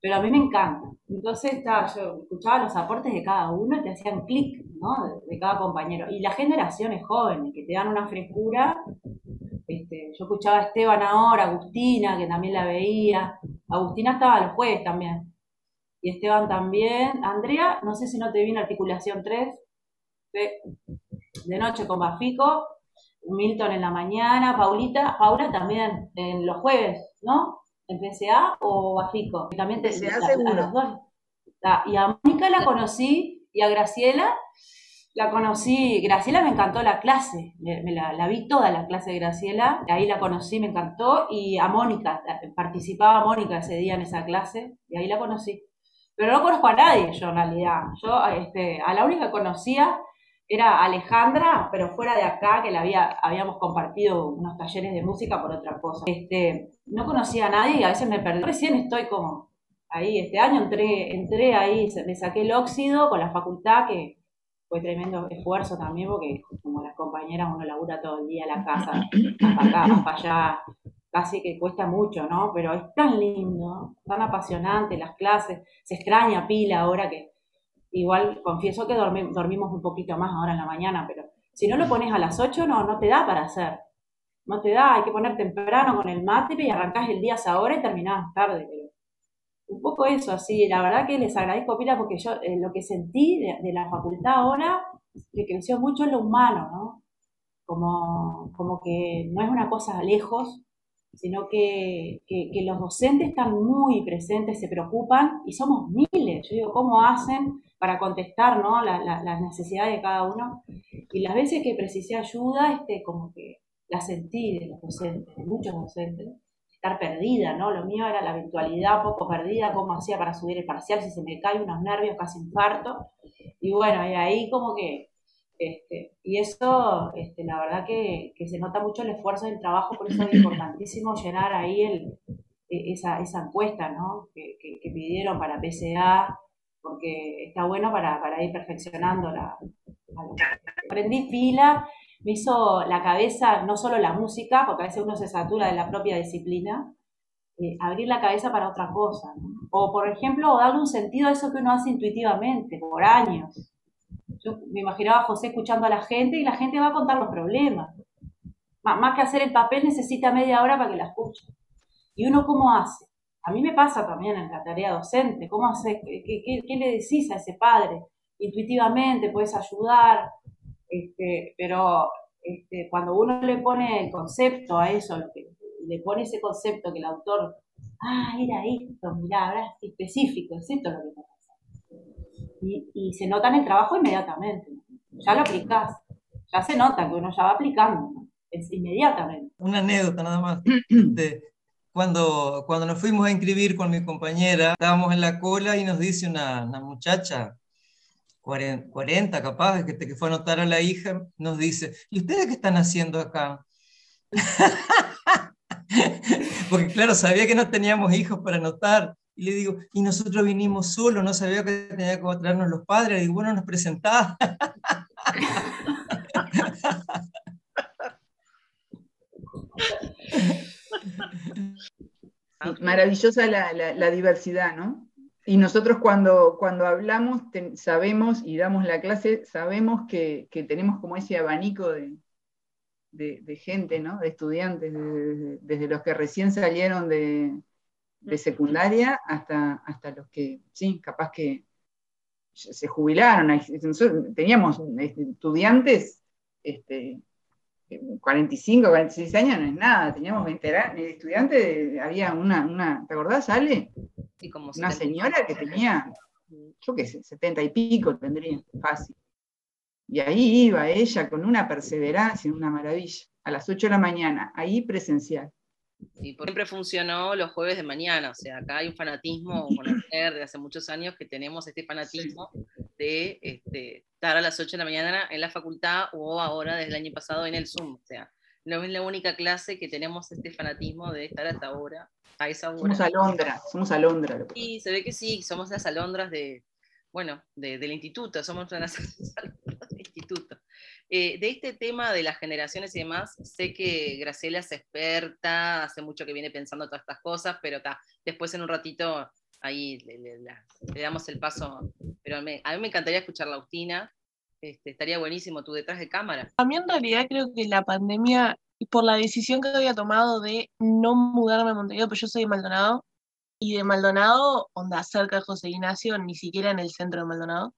Pero 0.00 0.16
a 0.16 0.20
mí 0.20 0.30
me 0.30 0.38
encanta. 0.38 0.88
Entonces 1.08 1.62
yo 1.64 2.22
escuchaba 2.22 2.64
los 2.64 2.76
aportes 2.76 3.12
de 3.12 3.22
cada 3.22 3.50
uno 3.50 3.76
y 3.76 3.82
te 3.82 3.90
hacían 3.90 4.26
clic 4.26 4.64
¿no? 4.80 5.20
de, 5.28 5.38
cada 5.38 5.58
compañero. 5.58 6.06
Y 6.10 6.20
las 6.20 6.36
generaciones 6.36 7.04
jóvenes 7.04 7.52
que 7.54 7.64
te 7.64 7.74
dan 7.74 7.88
una 7.88 8.08
frescura. 8.08 8.76
Este, 9.66 10.12
yo 10.18 10.24
escuchaba 10.24 10.58
a 10.58 10.62
Esteban 10.62 11.02
ahora, 11.02 11.44
Agustina, 11.44 12.16
que 12.16 12.26
también 12.26 12.54
la 12.54 12.64
veía. 12.64 13.38
Agustina 13.68 14.12
estaba 14.12 14.40
los 14.40 14.52
jueves 14.52 14.82
también. 14.82 15.32
Y 16.08 16.10
Esteban 16.10 16.48
también. 16.48 17.22
Andrea, 17.22 17.80
no 17.82 17.94
sé 17.94 18.06
si 18.06 18.18
no 18.18 18.32
te 18.32 18.42
vi 18.42 18.50
en 18.50 18.58
articulación 18.58 19.22
3. 19.22 19.48
De, 20.32 20.52
de 21.46 21.58
noche 21.58 21.86
con 21.86 21.98
Bafico 21.98 22.66
Milton 23.26 23.72
en 23.72 23.80
la 23.80 23.90
mañana, 23.90 24.56
Paulita, 24.56 25.16
Paula 25.18 25.50
también 25.52 26.10
en 26.14 26.46
los 26.46 26.58
jueves, 26.58 26.98
¿no? 27.22 27.60
¿En 27.86 27.98
PCA 27.98 28.56
o 28.60 28.94
Bafico? 28.94 29.48
También 29.56 29.82
te, 29.82 29.90
PCA 29.90 30.20
seguro. 30.20 31.00
y 31.86 31.96
a 31.96 32.18
Mónica 32.22 32.48
la 32.48 32.64
conocí 32.64 33.46
y 33.52 33.60
a 33.60 33.68
Graciela 33.68 34.34
la 35.18 35.30
conocí, 35.30 36.00
Graciela 36.00 36.42
me 36.42 36.50
encantó 36.50 36.80
la 36.80 37.00
clase, 37.00 37.54
me, 37.58 37.92
la, 37.92 38.28
vi 38.28 38.46
toda 38.46 38.70
la 38.70 38.86
clase 38.86 39.10
de 39.10 39.18
Graciela, 39.18 39.84
ahí 39.88 40.06
la 40.06 40.20
conocí, 40.20 40.60
me 40.60 40.68
encantó, 40.68 41.26
y 41.28 41.58
a 41.58 41.66
Mónica, 41.66 42.22
participaba 42.54 43.24
Mónica 43.24 43.58
ese 43.58 43.78
día 43.78 43.94
en 43.94 44.02
esa 44.02 44.24
clase, 44.24 44.76
y 44.88 44.96
ahí 44.96 45.08
la 45.08 45.18
conocí. 45.18 45.64
Pero 46.18 46.32
no 46.32 46.42
conozco 46.42 46.66
a 46.66 46.74
nadie 46.74 47.12
yo 47.12 47.28
en 47.28 47.36
realidad, 47.36 47.82
yo 48.02 48.26
este, 48.26 48.82
a 48.84 48.92
la 48.92 49.04
única 49.04 49.26
que 49.26 49.30
conocía 49.30 50.00
era 50.48 50.82
Alejandra, 50.82 51.68
pero 51.70 51.94
fuera 51.94 52.16
de 52.16 52.22
acá, 52.22 52.60
que 52.62 52.72
la 52.72 52.80
había, 52.80 53.10
habíamos 53.22 53.58
compartido 53.58 54.30
unos 54.30 54.56
talleres 54.56 54.94
de 54.94 55.02
música 55.02 55.40
por 55.40 55.52
otra 55.52 55.78
cosa. 55.80 56.04
Este, 56.06 56.70
no 56.86 57.04
conocía 57.04 57.46
a 57.46 57.50
nadie 57.50 57.80
y 57.80 57.84
a 57.84 57.90
veces 57.90 58.08
me 58.08 58.18
perdí. 58.18 58.42
Recién 58.42 58.74
estoy 58.74 59.06
como 59.06 59.50
ahí, 59.90 60.18
este 60.18 60.38
año 60.40 60.62
entré, 60.62 61.14
entré 61.14 61.54
ahí, 61.54 61.88
me 62.04 62.16
saqué 62.16 62.40
el 62.40 62.52
óxido 62.52 63.10
con 63.10 63.20
la 63.20 63.30
facultad, 63.30 63.86
que 63.86 64.16
fue 64.68 64.80
tremendo 64.80 65.28
esfuerzo 65.30 65.78
también, 65.78 66.08
porque 66.08 66.40
como 66.62 66.82
las 66.82 66.96
compañeras 66.96 67.48
uno 67.54 67.64
labura 67.64 68.00
todo 68.00 68.20
el 68.20 68.26
día 68.26 68.44
en 68.44 68.58
la 68.58 68.64
casa, 68.64 68.92
hasta 69.56 69.84
acá, 69.84 70.10
allá, 70.10 70.62
casi 71.18 71.42
que 71.42 71.58
cuesta 71.58 71.86
mucho, 71.86 72.26
¿no? 72.28 72.52
Pero 72.54 72.74
es 72.74 72.94
tan 72.94 73.18
lindo, 73.18 73.96
tan 74.04 74.22
apasionante 74.22 74.96
las 74.96 75.16
clases, 75.16 75.62
se 75.84 75.94
extraña 75.96 76.46
pila 76.46 76.80
ahora 76.80 77.10
que 77.10 77.32
Igual 77.90 78.42
confieso 78.42 78.86
que 78.86 78.94
dormimos 78.94 79.72
un 79.72 79.80
poquito 79.80 80.16
más 80.18 80.30
ahora 80.32 80.52
en 80.52 80.58
la 80.58 80.66
mañana, 80.66 81.06
pero 81.08 81.24
si 81.52 81.66
no 81.68 81.76
lo 81.76 81.88
pones 81.88 82.12
a 82.12 82.18
las 82.18 82.38
8 82.38 82.66
no, 82.66 82.84
no 82.84 82.98
te 82.98 83.08
da 83.08 83.26
para 83.26 83.44
hacer. 83.44 83.78
No 84.46 84.60
te 84.60 84.72
da, 84.72 84.94
hay 84.94 85.04
que 85.04 85.10
poner 85.10 85.36
temprano 85.36 85.96
con 85.96 86.08
el 86.08 86.22
mate 86.22 86.54
y 86.58 86.70
arrancás 86.70 87.08
el 87.08 87.20
día 87.20 87.34
a 87.34 87.36
esa 87.36 87.58
y 87.76 87.82
terminás 87.82 88.32
tarde. 88.34 88.66
Un 89.68 89.82
poco 89.82 90.06
eso, 90.06 90.32
así. 90.32 90.68
La 90.68 90.82
verdad 90.82 91.06
que 91.06 91.18
les 91.18 91.36
agradezco, 91.36 91.78
Pila, 91.78 91.98
porque 91.98 92.18
yo 92.18 92.32
eh, 92.42 92.58
lo 92.58 92.72
que 92.72 92.82
sentí 92.82 93.38
de, 93.40 93.72
la 93.72 93.90
facultad 93.90 94.34
ahora, 94.34 94.82
que 95.32 95.46
creció 95.46 95.78
mucho 95.80 96.04
en 96.04 96.12
lo 96.12 96.20
humano, 96.20 96.70
¿no? 96.72 97.02
Como, 97.66 98.50
como 98.56 98.80
que 98.82 99.28
no 99.32 99.42
es 99.42 99.50
una 99.50 99.68
cosa 99.68 100.02
lejos, 100.02 100.62
sino 101.12 101.48
que, 101.48 102.22
que, 102.26 102.62
los 102.64 102.78
docentes 102.78 103.30
están 103.30 103.52
muy 103.52 104.04
presentes, 104.04 104.60
se 104.60 104.68
preocupan 104.68 105.42
y 105.46 105.52
somos 105.52 105.90
miles. 105.90 106.48
Yo 106.48 106.56
digo, 106.56 106.72
¿cómo 106.72 107.00
hacen 107.02 107.62
para 107.78 107.98
contestar 107.98 108.60
¿no? 108.62 108.82
las 108.82 109.40
necesidades 109.40 109.96
de 109.96 110.02
cada 110.02 110.24
uno. 110.24 110.64
Y 111.12 111.20
las 111.20 111.34
veces 111.34 111.62
que 111.62 111.74
precisé 111.74 112.16
ayuda, 112.16 112.72
este, 112.72 113.02
como 113.02 113.32
que 113.32 113.58
la 113.88 114.00
sentí 114.00 114.58
de 114.58 114.66
los 114.66 114.80
docentes, 114.80 115.34
de 115.36 115.46
muchos 115.46 115.72
docentes, 115.72 116.28
estar 116.70 116.98
perdida, 116.98 117.56
¿no? 117.56 117.70
Lo 117.70 117.86
mío 117.86 118.06
era 118.06 118.22
la 118.22 118.36
virtualidad, 118.36 119.02
poco 119.02 119.26
perdida, 119.28 119.72
cómo 119.72 119.94
hacía 119.94 120.18
para 120.18 120.34
subir 120.34 120.58
el 120.58 120.66
parcial, 120.66 121.00
si 121.02 121.10
se 121.10 121.22
me 121.22 121.40
caen 121.40 121.62
unos 121.62 121.82
nervios, 121.82 122.16
casi 122.18 122.38
infarto. 122.38 122.96
Y 123.60 123.72
bueno, 123.72 124.08
y 124.08 124.14
ahí 124.14 124.50
como 124.50 124.74
que, 124.74 125.07
este, 125.58 126.12
y 126.22 126.38
eso, 126.38 127.12
este, 127.16 127.42
la 127.44 127.58
verdad 127.58 127.84
que, 127.84 128.32
se 128.46 128.58
nota 128.58 128.80
mucho 128.80 129.02
el 129.02 129.10
esfuerzo 129.10 129.46
del 129.46 129.58
trabajo, 129.58 129.96
por 129.96 130.10
eso 130.10 130.22
es 130.22 130.34
importantísimo 130.34 131.14
llenar 131.16 131.52
ahí 131.52 131.82
e, 131.82 132.92
esa, 132.92 133.18
encuesta. 133.20 133.94
Que, 134.34 134.56
pidieron 134.82 135.38
para 135.38 135.60
PCA, 135.60 136.38
porque 136.80 137.48
está 137.48 137.64
bueno 137.66 137.90
para, 137.90 138.42
ir 138.42 138.52
perfeccionando 138.52 139.30
la, 139.30 139.56
Aprendí 140.86 141.28
fila, 141.28 141.88
me 142.24 142.32
hizo 142.32 142.84
la 142.86 143.02
cabeza, 143.02 143.62
no 143.62 143.76
solo 143.76 143.98
la 143.98 144.12
música, 144.12 144.64
porque 144.66 144.84
a 144.84 144.86
veces 144.86 145.02
uno 145.02 145.16
se 145.16 145.28
satura 145.28 145.68
de 145.68 145.76
la 145.76 145.90
propia 145.90 146.16
disciplina, 146.16 146.94
eh, 147.58 147.76
abrir 147.80 148.08
la 148.08 148.20
cabeza 148.20 148.50
para 148.50 148.68
otra 148.68 148.90
cosa. 148.92 149.34
O, 149.70 149.92
por 149.92 150.08
ejemplo, 150.08 150.56
darle 150.56 150.80
un 150.80 150.86
sentido 150.86 151.28
a 151.28 151.32
eso 151.32 151.52
que 151.52 151.58
uno 151.58 151.72
hace 151.72 151.90
intuitivamente, 151.90 152.78
por 152.78 153.04
años. 153.04 153.72
Yo 154.40 154.58
me 154.72 154.80
imaginaba 154.80 155.20
a 155.20 155.24
José 155.24 155.48
escuchando 155.48 155.86
a 155.86 155.90
la 155.90 156.02
gente 156.02 156.36
y 156.36 156.44
la 156.44 156.56
gente 156.56 156.80
va 156.80 156.88
a 156.88 156.92
contar 156.92 157.18
los 157.18 157.28
problemas. 157.28 157.94
más 158.82 159.14
que 159.14 159.22
hacer 159.22 159.42
el 159.42 159.52
papel 159.52 159.84
necesita 159.84 160.32
media 160.32 160.62
hora 160.62 160.78
para 160.78 160.90
que 160.90 160.96
la 160.96 161.06
escuche. 161.06 161.46
¿Y 162.14 162.26
uno 162.26 162.44
cómo 162.46 162.72
hace? 162.72 163.06
A 163.44 163.52
mí 163.52 163.62
me 163.62 163.72
pasa 163.72 164.06
también 164.06 164.36
en 164.36 164.50
la 164.50 164.62
tarea 164.62 164.92
docente, 164.92 165.48
¿cómo 165.48 165.68
hace, 165.68 166.00
qué, 166.04 166.76
le 166.76 166.92
decís 166.92 167.30
a 167.30 167.36
ese 167.36 167.54
padre? 167.54 168.04
Intuitivamente 168.38 169.30
puedes 169.30 169.54
ayudar, 169.54 170.30
este, 170.88 171.54
pero 171.56 172.08
este, 172.42 172.88
cuando 172.90 173.14
uno 173.18 173.40
le 173.40 173.58
pone 173.58 174.04
el 174.04 174.10
concepto 174.10 174.78
a 174.78 174.90
eso, 174.90 175.16
le 175.86 176.00
pone 176.00 176.22
ese 176.22 176.40
concepto 176.40 176.92
que 176.92 176.98
el 176.98 177.04
autor, 177.04 177.56
ah, 178.02 178.36
era 178.38 178.62
esto, 178.66 179.14
mirá, 179.14 179.48
ahora 179.48 179.66
es 179.80 179.90
específico, 179.90 180.56
es 180.56 180.68
esto 180.68 180.90
lo 180.90 180.98
que 180.98 181.08
pasando. 181.14 181.37
Y, 182.60 182.90
y 182.94 183.12
se 183.14 183.26
nota 183.26 183.48
en 183.48 183.56
el 183.56 183.64
trabajo 183.64 183.96
inmediatamente, 183.96 184.68
ya 185.10 185.34
lo 185.34 185.40
aplicás, 185.40 185.96
ya 186.52 186.62
se 186.62 186.76
nota 186.76 187.08
que 187.08 187.14
uno 187.14 187.30
ya 187.36 187.42
va 187.44 187.50
aplicando, 187.50 188.26
es 188.50 188.72
inmediatamente. 188.72 189.54
Una 189.58 189.78
anécdota 189.78 190.22
nada 190.22 190.40
más. 190.40 190.62
De, 190.88 191.42
cuando, 191.92 192.64
cuando 192.66 192.86
nos 192.86 193.00
fuimos 193.00 193.26
a 193.26 193.30
inscribir 193.30 193.76
con 193.76 193.90
mi 193.90 194.04
compañera, 194.04 194.72
estábamos 194.72 195.12
en 195.12 195.20
la 195.20 195.38
cola 195.40 195.76
y 195.76 195.84
nos 195.84 195.98
dice 195.98 196.28
una, 196.28 196.64
una 196.64 196.80
muchacha, 196.80 197.56
40, 198.40 199.42
capaz, 199.42 199.84
que, 199.84 199.98
que 199.98 200.16
fue 200.16 200.28
a 200.28 200.34
anotar 200.34 200.58
a 200.58 200.64
la 200.64 200.80
hija, 200.80 201.26
nos 201.36 201.58
dice, 201.58 201.94
¿y 202.08 202.20
ustedes 202.20 202.46
qué 202.46 202.52
están 202.52 202.76
haciendo 202.78 203.20
acá? 203.20 203.64
Porque 206.70 206.88
claro, 206.88 207.14
sabía 207.14 207.46
que 207.46 207.54
no 207.54 207.68
teníamos 207.68 208.12
hijos 208.14 208.40
para 208.40 208.56
anotar. 208.56 209.14
Y 209.38 209.44
le 209.44 209.52
digo, 209.52 209.78
y 209.92 210.02
nosotros 210.02 210.44
vinimos 210.44 210.94
solos, 210.94 211.22
no 211.22 211.32
sabía 211.32 211.62
que 211.62 211.86
tenía 211.90 212.20
que 212.20 212.26
traernos 212.40 212.68
los 212.68 212.84
padres. 212.84 213.22
Y 213.22 213.28
bueno, 213.28 213.54
nos 213.54 213.64
presentaba. 213.64 214.36
maravillosa 222.80 223.46
la, 223.46 224.10
diversidad, 224.10 224.76
¿no? 224.76 225.08
Y 225.46 225.56
nosotros 225.56 225.98
cuando, 225.98 226.56
cuando 226.58 226.84
hablamos, 226.84 227.42
sabemos 227.76 228.42
y 228.44 228.56
damos 228.56 228.84
la 228.84 229.00
clase, 229.00 229.44
sabemos 229.44 230.08
que, 230.08 230.48
tenemos 230.66 230.98
como 230.98 231.16
ese 231.16 231.38
abanico 231.38 231.92
de, 233.12 233.60
gente, 233.62 234.00
¿no? 234.00 234.18
De 234.18 234.26
estudiantes, 234.26 234.92
desde 235.60 235.86
los 235.86 236.02
que 236.02 236.12
recién 236.12 236.50
salieron 236.50 237.08
de, 237.08 237.54
secundaria 238.36 239.20
hasta, 239.24 239.82
hasta 239.86 240.10
los 240.10 240.28
que, 240.28 240.60
sí, 240.72 241.00
capaz 241.00 241.30
que 241.30 241.64
se 242.52 242.86
jubilaron. 242.86 243.60
teníamos 244.34 244.80
este, 244.98 245.22
estudiantes 245.22 246.22
este, 246.62 247.20
45, 248.20 248.88
46 248.88 249.34
años 249.34 249.60
no 249.60 249.66
es 249.66 249.74
nada, 249.74 250.12
teníamos 250.12 250.44
20 250.44 251.10
estudiantes, 251.10 251.98
había 252.00 252.34
una, 252.34 252.66
una, 252.66 253.04
¿te 253.06 253.14
acordás, 253.14 253.48
Ale? 253.48 253.90
una 254.76 254.90
señora 254.90 255.46
que 255.46 255.54
tenía, 255.54 256.12
yo 256.80 256.94
qué 256.94 257.06
sé, 257.06 257.22
70 257.22 257.62
y 257.62 257.70
pico 257.70 258.16
tendría, 258.16 258.60
fácil. 258.80 259.16
Y 260.06 260.20
ahí 260.20 260.66
iba 260.66 260.88
ella 260.88 261.28
con 261.28 261.44
una 261.44 261.66
perseverancia, 261.66 262.52
una 262.52 262.70
maravilla, 262.70 263.26
a 263.44 263.50
las 263.50 263.68
8 263.68 263.86
de 263.86 263.90
la 263.90 263.98
mañana, 263.98 264.52
ahí 264.54 264.82
presencial. 264.82 265.50
Y 266.20 266.34
siempre 266.34 266.66
funcionó 266.66 267.34
los 267.34 267.52
jueves 267.52 267.76
de 267.76 267.82
mañana, 267.82 268.30
o 268.30 268.34
sea, 268.34 268.58
acá 268.58 268.78
hay 268.78 268.88
un 268.88 268.96
fanatismo 268.96 269.68
con 269.68 269.88
el 269.88 270.34
de 270.34 270.42
hace 270.42 270.58
muchos 270.58 270.88
años 270.88 271.14
que 271.16 271.26
tenemos 271.26 271.66
este 271.66 271.84
fanatismo 271.84 272.50
de 272.98 273.38
este, 273.40 274.04
estar 274.14 274.36
a 274.36 274.40
las 274.40 274.58
8 274.58 274.72
de 274.72 274.78
la 274.78 274.84
mañana 274.84 275.28
en 275.30 275.40
la 275.40 275.50
facultad 275.50 276.06
o 276.12 276.40
ahora 276.40 276.76
desde 276.76 276.90
el 276.90 276.96
año 276.96 277.12
pasado 277.12 277.46
en 277.46 277.54
el 277.54 277.66
Zoom, 277.66 277.94
o 277.94 278.04
sea, 278.04 278.30
no 278.64 278.82
es 278.82 278.90
la 278.90 279.02
única 279.02 279.34
clase 279.36 279.78
que 279.78 279.88
tenemos 279.88 280.30
este 280.30 280.50
fanatismo 280.50 281.12
de 281.12 281.26
estar 281.26 281.46
hasta 281.46 281.68
ahora, 281.68 282.10
a 282.38 282.48
esa 282.48 282.70
hora. 282.70 282.78
Somos 282.78 283.00
alondra, 283.00 283.62
somos 283.70 283.90
alondra. 283.90 284.46
Y 284.54 284.80
se 284.80 284.90
ve 284.90 285.04
que 285.04 285.12
sí, 285.12 285.42
somos 285.42 285.70
las 285.70 285.86
alondras 285.86 286.30
de, 286.30 286.64
bueno, 287.12 287.42
del 287.54 287.90
instituto, 287.92 288.42
somos 288.44 288.70
las 288.70 288.98
alondras 289.36 289.88
del 289.88 290.00
instituto. 290.00 290.57
Eh, 291.10 291.38
de 291.38 291.48
este 291.50 291.72
tema 291.72 292.12
de 292.12 292.22
las 292.22 292.38
generaciones 292.38 292.94
y 292.94 293.00
demás, 293.00 293.34
sé 293.42 293.72
que 293.72 294.16
Graciela 294.16 294.58
es 294.58 294.72
experta, 294.72 295.84
hace 295.84 296.02
mucho 296.02 296.26
que 296.26 296.34
viene 296.34 296.50
pensando 296.50 296.86
todas 296.86 297.00
estas 297.00 297.20
cosas, 297.20 297.58
pero 297.62 297.80
después 298.24 298.52
en 298.54 298.62
un 298.62 298.68
ratito 298.68 299.30
ahí 299.60 299.98
le, 300.00 301.00
damos 301.00 301.28
el 301.28 301.38
paso. 301.38 301.92
Pero 302.22 302.36
a 302.36 302.40
mí 302.42 302.60
me 302.80 302.88
encantaría 302.88 303.20
escuchar 303.20 303.48
a 303.48 304.10
este, 304.60 304.90
estaría 304.90 305.18
buenísimo 305.18 305.62
tú 305.64 305.72
detrás 305.72 305.98
de 305.98 306.08
cámara. 306.08 306.52
A 306.56 306.64
mí 306.64 306.76
en 306.76 306.88
realidad 306.88 307.26
creo 307.28 307.52
que 307.54 307.66
la 307.66 307.82
pandemia, 307.82 308.58
por 308.90 309.04
la 309.04 309.16
decisión 309.16 309.60
que 309.60 309.68
había 309.68 309.94
tomado 309.94 310.40
de 310.40 310.70
no 310.78 311.14
mudarme 311.14 311.70
a 311.70 311.74
Montevideo, 311.74 312.08
pues 312.08 312.20
yo 312.20 312.26
soy 312.26 312.42
de 312.42 312.48
Maldonado, 312.48 313.04
y 313.60 313.76
de 313.76 313.84
Maldonado, 313.84 314.68
onda 314.72 315.02
cerca 315.02 315.36
de 315.36 315.42
José 315.42 315.70
Ignacio, 315.70 316.16
ni 316.18 316.34
siquiera 316.34 316.70
en 316.70 316.78
el 316.78 316.90
centro 316.90 317.20
de 317.20 317.26
Maldonado, 317.26 317.74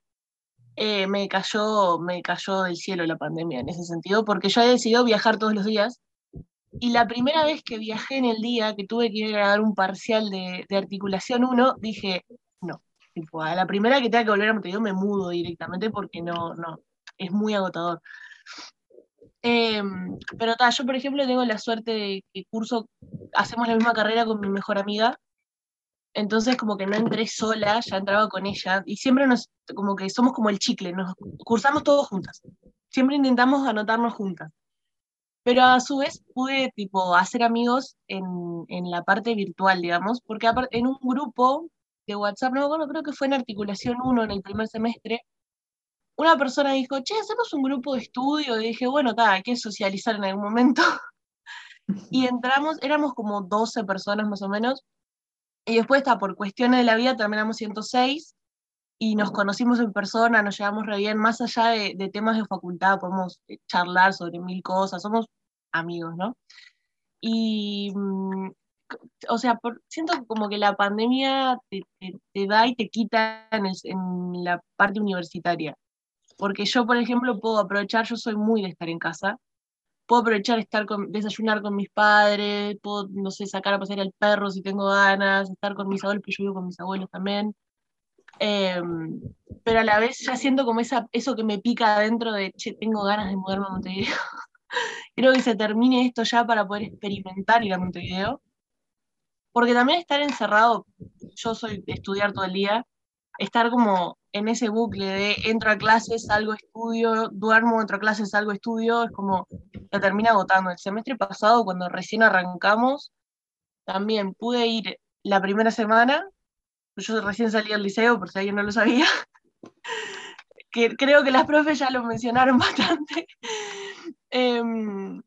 eh, 0.76 1.06
me, 1.06 1.28
cayó, 1.28 1.98
me 1.98 2.22
cayó 2.22 2.62
del 2.62 2.76
cielo 2.76 3.04
la 3.06 3.16
pandemia 3.16 3.60
en 3.60 3.68
ese 3.68 3.84
sentido, 3.84 4.24
porque 4.24 4.48
yo 4.48 4.62
he 4.62 4.68
decidido 4.68 5.04
viajar 5.04 5.38
todos 5.38 5.54
los 5.54 5.64
días. 5.64 6.00
Y 6.72 6.92
la 6.92 7.06
primera 7.06 7.44
vez 7.44 7.62
que 7.64 7.78
viajé 7.78 8.18
en 8.18 8.24
el 8.24 8.40
día, 8.40 8.74
que 8.76 8.86
tuve 8.86 9.10
que 9.10 9.18
ir 9.18 9.36
a 9.36 9.48
dar 9.48 9.60
un 9.60 9.74
parcial 9.74 10.30
de, 10.30 10.64
articulación 10.76 11.44
1, 11.44 11.76
dije, 11.80 12.24
no, 12.60 12.82
tipo, 13.12 13.42
a 13.42 13.54
la 13.54 13.66
primera 13.66 14.00
que 14.00 14.08
tenga 14.08 14.24
que 14.24 14.30
volver 14.30 14.50
a 14.50 14.52
Montevideo 14.54 14.80
me 14.80 14.92
mudo 14.92 15.30
directamente 15.30 15.90
porque 15.90 16.22
no, 16.22 16.54
no, 16.54 16.80
es 17.18 17.32
muy 17.32 17.54
agotador. 17.54 18.00
Em, 19.42 20.18
pero 20.38 20.54
ta, 20.54 20.70
yo 20.70 20.84
por 20.84 20.94
ejemplo 20.94 21.26
tengo 21.26 21.44
la 21.44 21.58
suerte 21.58 21.92
de 21.92 22.24
que 22.32 22.44
curso, 22.50 22.88
hacemos 23.34 23.68
la 23.68 23.74
misma 23.74 23.94
carrera 23.94 24.26
con 24.26 24.40
mi 24.40 24.50
mejor 24.50 24.78
amiga, 24.78 25.18
entonces 26.14 26.56
como 26.56 26.76
que 26.76 26.86
no 26.86 26.96
entré 26.96 27.26
sola, 27.26 27.80
ya 27.80 27.96
entraba 27.98 28.28
con 28.28 28.46
ella, 28.46 28.82
y 28.86 28.96
siempre 28.96 29.26
nos, 29.26 29.48
como 29.74 29.96
que 29.96 30.10
somos 30.10 30.32
como 30.32 30.50
el 30.50 30.58
chicle, 30.58 30.92
nos 30.92 31.14
cursamos 31.44 31.82
todos 31.84 32.08
juntas. 32.08 32.42
Siempre 32.88 33.16
intentamos 33.16 33.66
anotarnos 33.66 34.14
juntas. 34.14 34.50
Pero 35.42 35.62
a 35.62 35.80
su 35.80 35.98
vez 35.98 36.22
pude 36.34 36.72
tipo 36.76 37.14
hacer 37.14 37.42
amigos 37.42 37.96
en, 38.08 38.24
en 38.68 38.90
la 38.90 39.02
parte 39.04 39.34
virtual, 39.34 39.80
digamos, 39.80 40.20
porque 40.26 40.50
en 40.70 40.86
un 40.86 40.98
grupo 41.00 41.68
de 42.06 42.16
WhatsApp, 42.16 42.52
no 42.52 42.68
bueno, 42.68 42.86
creo 42.88 43.02
que 43.02 43.12
fue 43.12 43.28
en 43.28 43.34
articulación 43.34 43.96
1 44.02 44.24
en 44.24 44.30
el 44.32 44.42
primer 44.42 44.68
semestre, 44.68 45.22
una 46.16 46.36
persona 46.36 46.72
dijo, 46.72 47.00
che, 47.00 47.14
hacemos 47.18 47.52
un 47.54 47.62
grupo 47.62 47.94
de 47.94 48.00
estudio, 48.02 48.60
y 48.60 48.68
dije, 48.68 48.86
bueno, 48.86 49.10
está, 49.10 49.32
hay 49.32 49.42
que 49.42 49.56
socializar 49.56 50.16
en 50.16 50.24
algún 50.24 50.44
momento. 50.44 50.82
y 52.10 52.26
entramos, 52.26 52.76
éramos 52.82 53.14
como 53.14 53.40
12 53.40 53.84
personas 53.84 54.28
más 54.28 54.42
o 54.42 54.48
menos, 54.48 54.84
y 55.70 55.76
después 55.76 55.98
está, 55.98 56.18
por 56.18 56.34
cuestiones 56.34 56.78
de 56.80 56.84
la 56.84 56.96
vida 56.96 57.16
terminamos 57.16 57.56
106 57.56 58.34
y 58.98 59.14
nos 59.14 59.30
conocimos 59.30 59.80
en 59.80 59.92
persona, 59.92 60.42
nos 60.42 60.58
llevamos 60.58 60.84
re 60.86 60.98
bien, 60.98 61.16
más 61.16 61.40
allá 61.40 61.68
de, 61.70 62.10
temas 62.12 62.36
de 62.36 62.44
facultad, 62.44 62.98
podemos 62.98 63.40
eh, 63.48 63.58
charlar 63.66 64.12
sobre 64.12 64.40
mil 64.40 64.62
cosas, 64.62 65.02
somos 65.02 65.26
amigos, 65.72 66.14
¿no? 66.16 66.36
Y, 67.20 67.92
mm, 67.94 68.50
o 69.28 69.38
sea, 69.38 69.58
siento 69.88 70.26
como 70.26 70.48
que 70.48 70.58
la 70.58 70.74
pandemia 70.74 71.58
te, 71.70 71.82
da 72.46 72.66
y 72.66 72.74
te 72.74 72.88
quita 72.88 73.48
en, 73.52 73.66
en 73.84 74.44
la 74.44 74.60
parte 74.76 75.00
universitaria. 75.00 75.74
Porque 76.36 76.64
yo, 76.64 76.86
por 76.86 76.96
ejemplo, 76.96 77.40
puedo 77.40 77.58
aprovechar, 77.58 78.06
yo 78.06 78.16
soy 78.16 78.36
muy 78.36 78.62
de 78.62 78.68
estar 78.68 78.88
en 78.88 78.98
casa, 78.98 79.38
puedo 80.10 80.22
aprovechar 80.22 80.58
estar 80.58 80.86
con, 80.86 81.12
desayunar 81.12 81.62
con 81.62 81.76
mis 81.76 81.88
padres, 81.90 82.76
puedo, 82.82 83.08
no 83.12 83.30
sé, 83.30 83.46
sacar 83.46 83.74
a 83.74 83.78
pasear 83.78 84.00
al 84.00 84.12
perro 84.18 84.50
si 84.50 84.60
tengo 84.60 84.86
ganas, 84.86 85.48
estar 85.50 85.74
con 85.74 85.86
mis 85.88 86.02
abuelos, 86.02 86.22
porque 86.22 86.32
yo 86.36 86.44
vivo 86.44 86.54
con 86.54 86.66
mis 86.66 86.80
abuelos 86.80 87.08
también. 87.10 87.54
Em, 88.40 89.20
pero 89.64 89.80
a 89.80 89.84
la 89.84 90.00
vez 90.00 90.18
ya 90.20 90.36
siento 90.36 90.64
como 90.64 90.80
esa, 90.80 91.08
eso 91.12 91.36
que 91.36 91.44
me 91.44 91.58
pica 91.60 91.96
adentro 91.96 92.32
de, 92.32 92.52
che, 92.56 92.74
tengo 92.74 93.04
ganas 93.04 93.30
de 93.30 93.36
mudarme 93.36 93.66
a 93.68 93.70
Montevideo. 93.70 94.16
Creo 95.16 95.32
que 95.32 95.42
se 95.42 95.54
termine 95.56 96.06
esto 96.06 96.24
ya 96.24 96.44
para 96.44 96.66
poder 96.66 96.84
experimentar 96.84 97.64
ir 97.64 97.74
a 97.74 97.78
Montevideo. 97.78 98.42
Porque 99.52 99.74
también 99.74 100.00
estar 100.00 100.20
encerrado, 100.22 100.86
yo 101.36 101.54
soy 101.54 101.82
de 101.86 101.92
estudiar 101.92 102.32
todo 102.32 102.46
el 102.46 102.52
día, 102.52 102.84
estar 103.40 103.70
como 103.70 104.18
en 104.32 104.48
ese 104.48 104.68
bucle 104.68 105.06
de 105.06 105.36
entro 105.46 105.70
a 105.70 105.78
clases, 105.78 106.26
salgo 106.26 106.52
estudio, 106.52 107.30
duermo, 107.32 107.80
entro 107.80 107.96
a 107.96 108.00
clases, 108.00 108.30
salgo 108.30 108.52
estudio, 108.52 109.04
es 109.04 109.10
como, 109.12 109.48
te 109.90 109.98
termina 109.98 110.30
agotando. 110.30 110.70
El 110.70 110.78
semestre 110.78 111.16
pasado, 111.16 111.64
cuando 111.64 111.88
recién 111.88 112.22
arrancamos, 112.22 113.12
también 113.86 114.34
pude 114.34 114.66
ir 114.66 114.98
la 115.22 115.40
primera 115.40 115.70
semana, 115.70 116.28
yo 116.96 117.20
recién 117.22 117.50
salí 117.50 117.70
del 117.70 117.82
liceo, 117.82 118.18
por 118.18 118.30
si 118.30 118.38
alguien 118.38 118.56
no 118.56 118.62
lo 118.62 118.72
sabía, 118.72 119.06
que 120.70 120.94
creo 120.96 121.24
que 121.24 121.30
las 121.30 121.46
profes 121.46 121.78
ya 121.78 121.90
lo 121.90 122.04
mencionaron 122.04 122.58
bastante. 122.58 123.26
Em, 124.28 125.22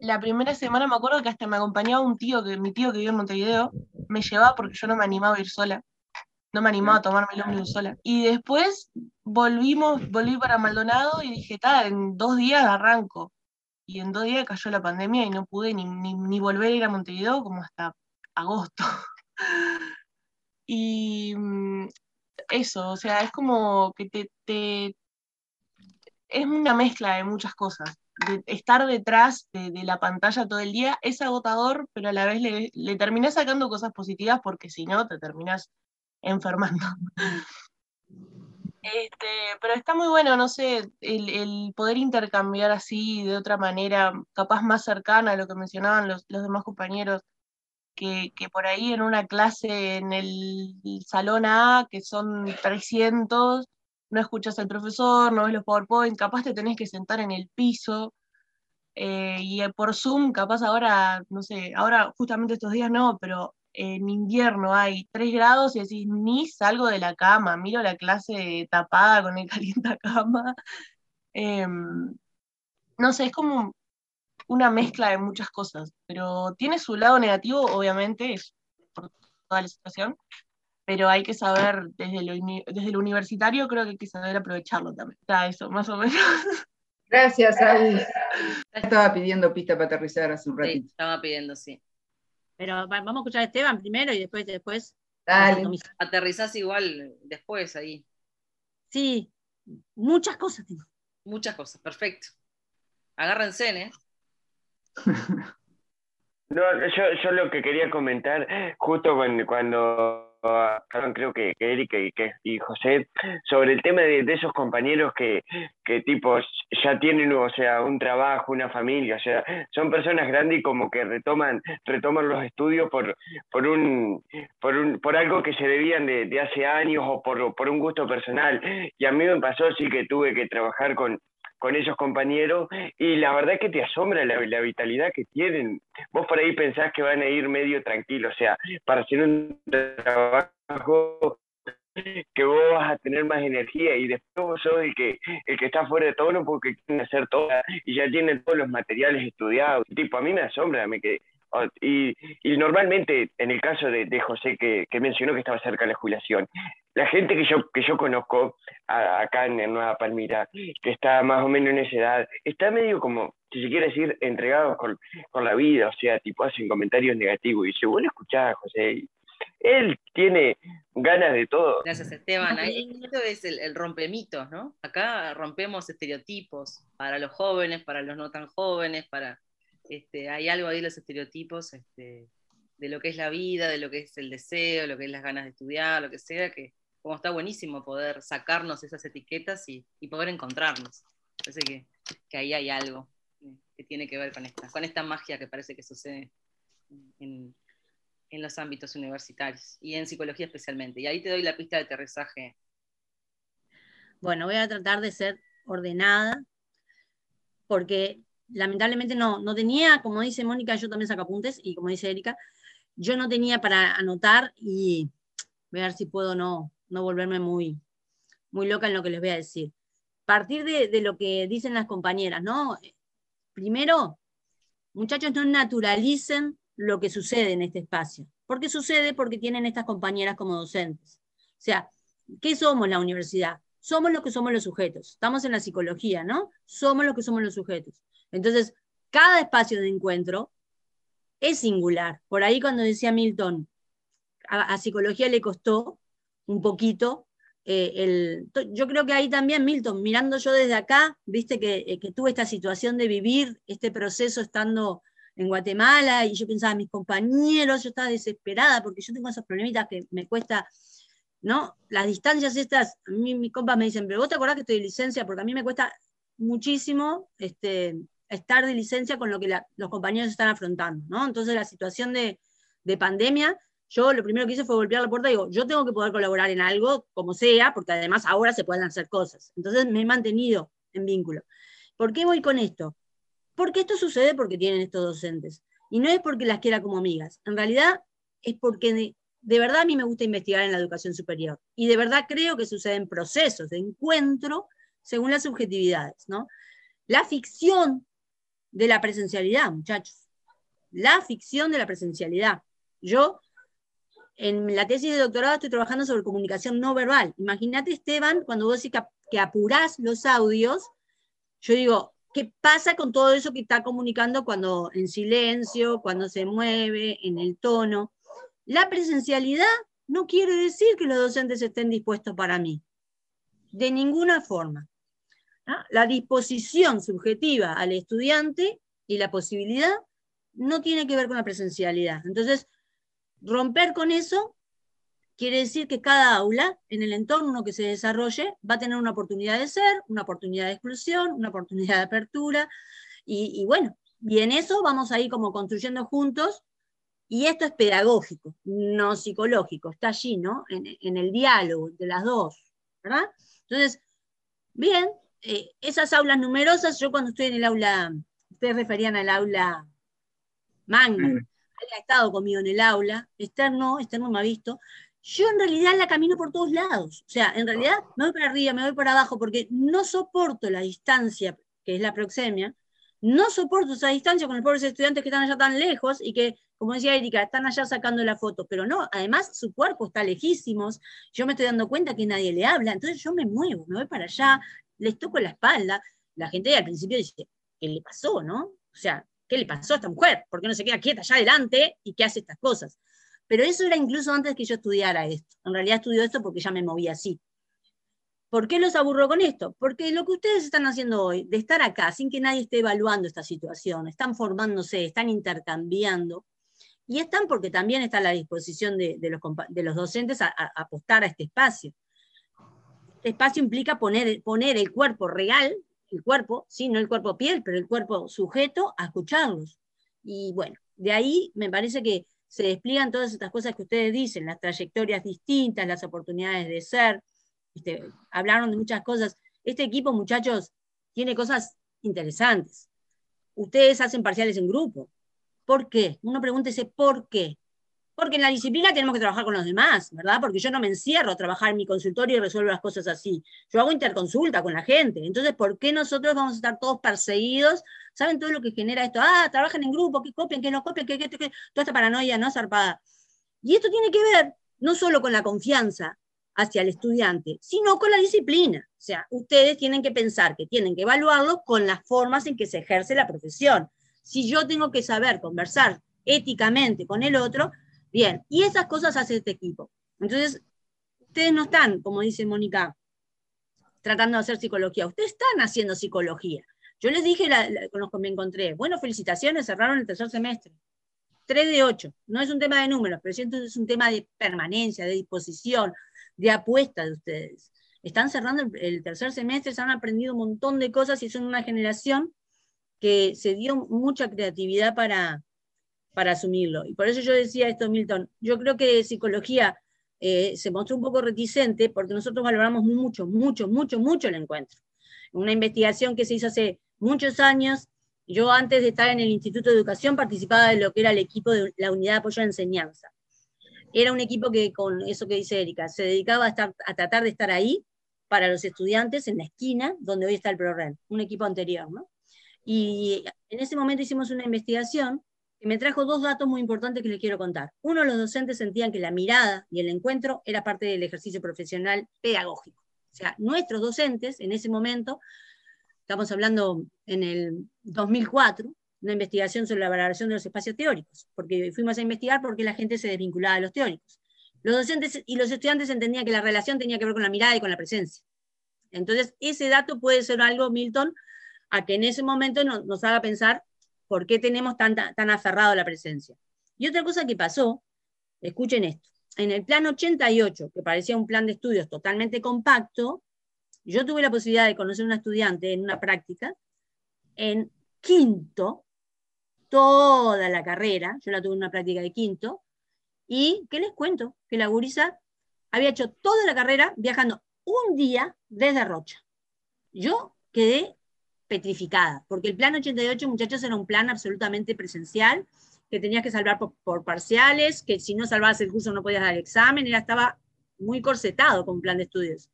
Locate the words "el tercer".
479.98-480.28, 488.80-489.32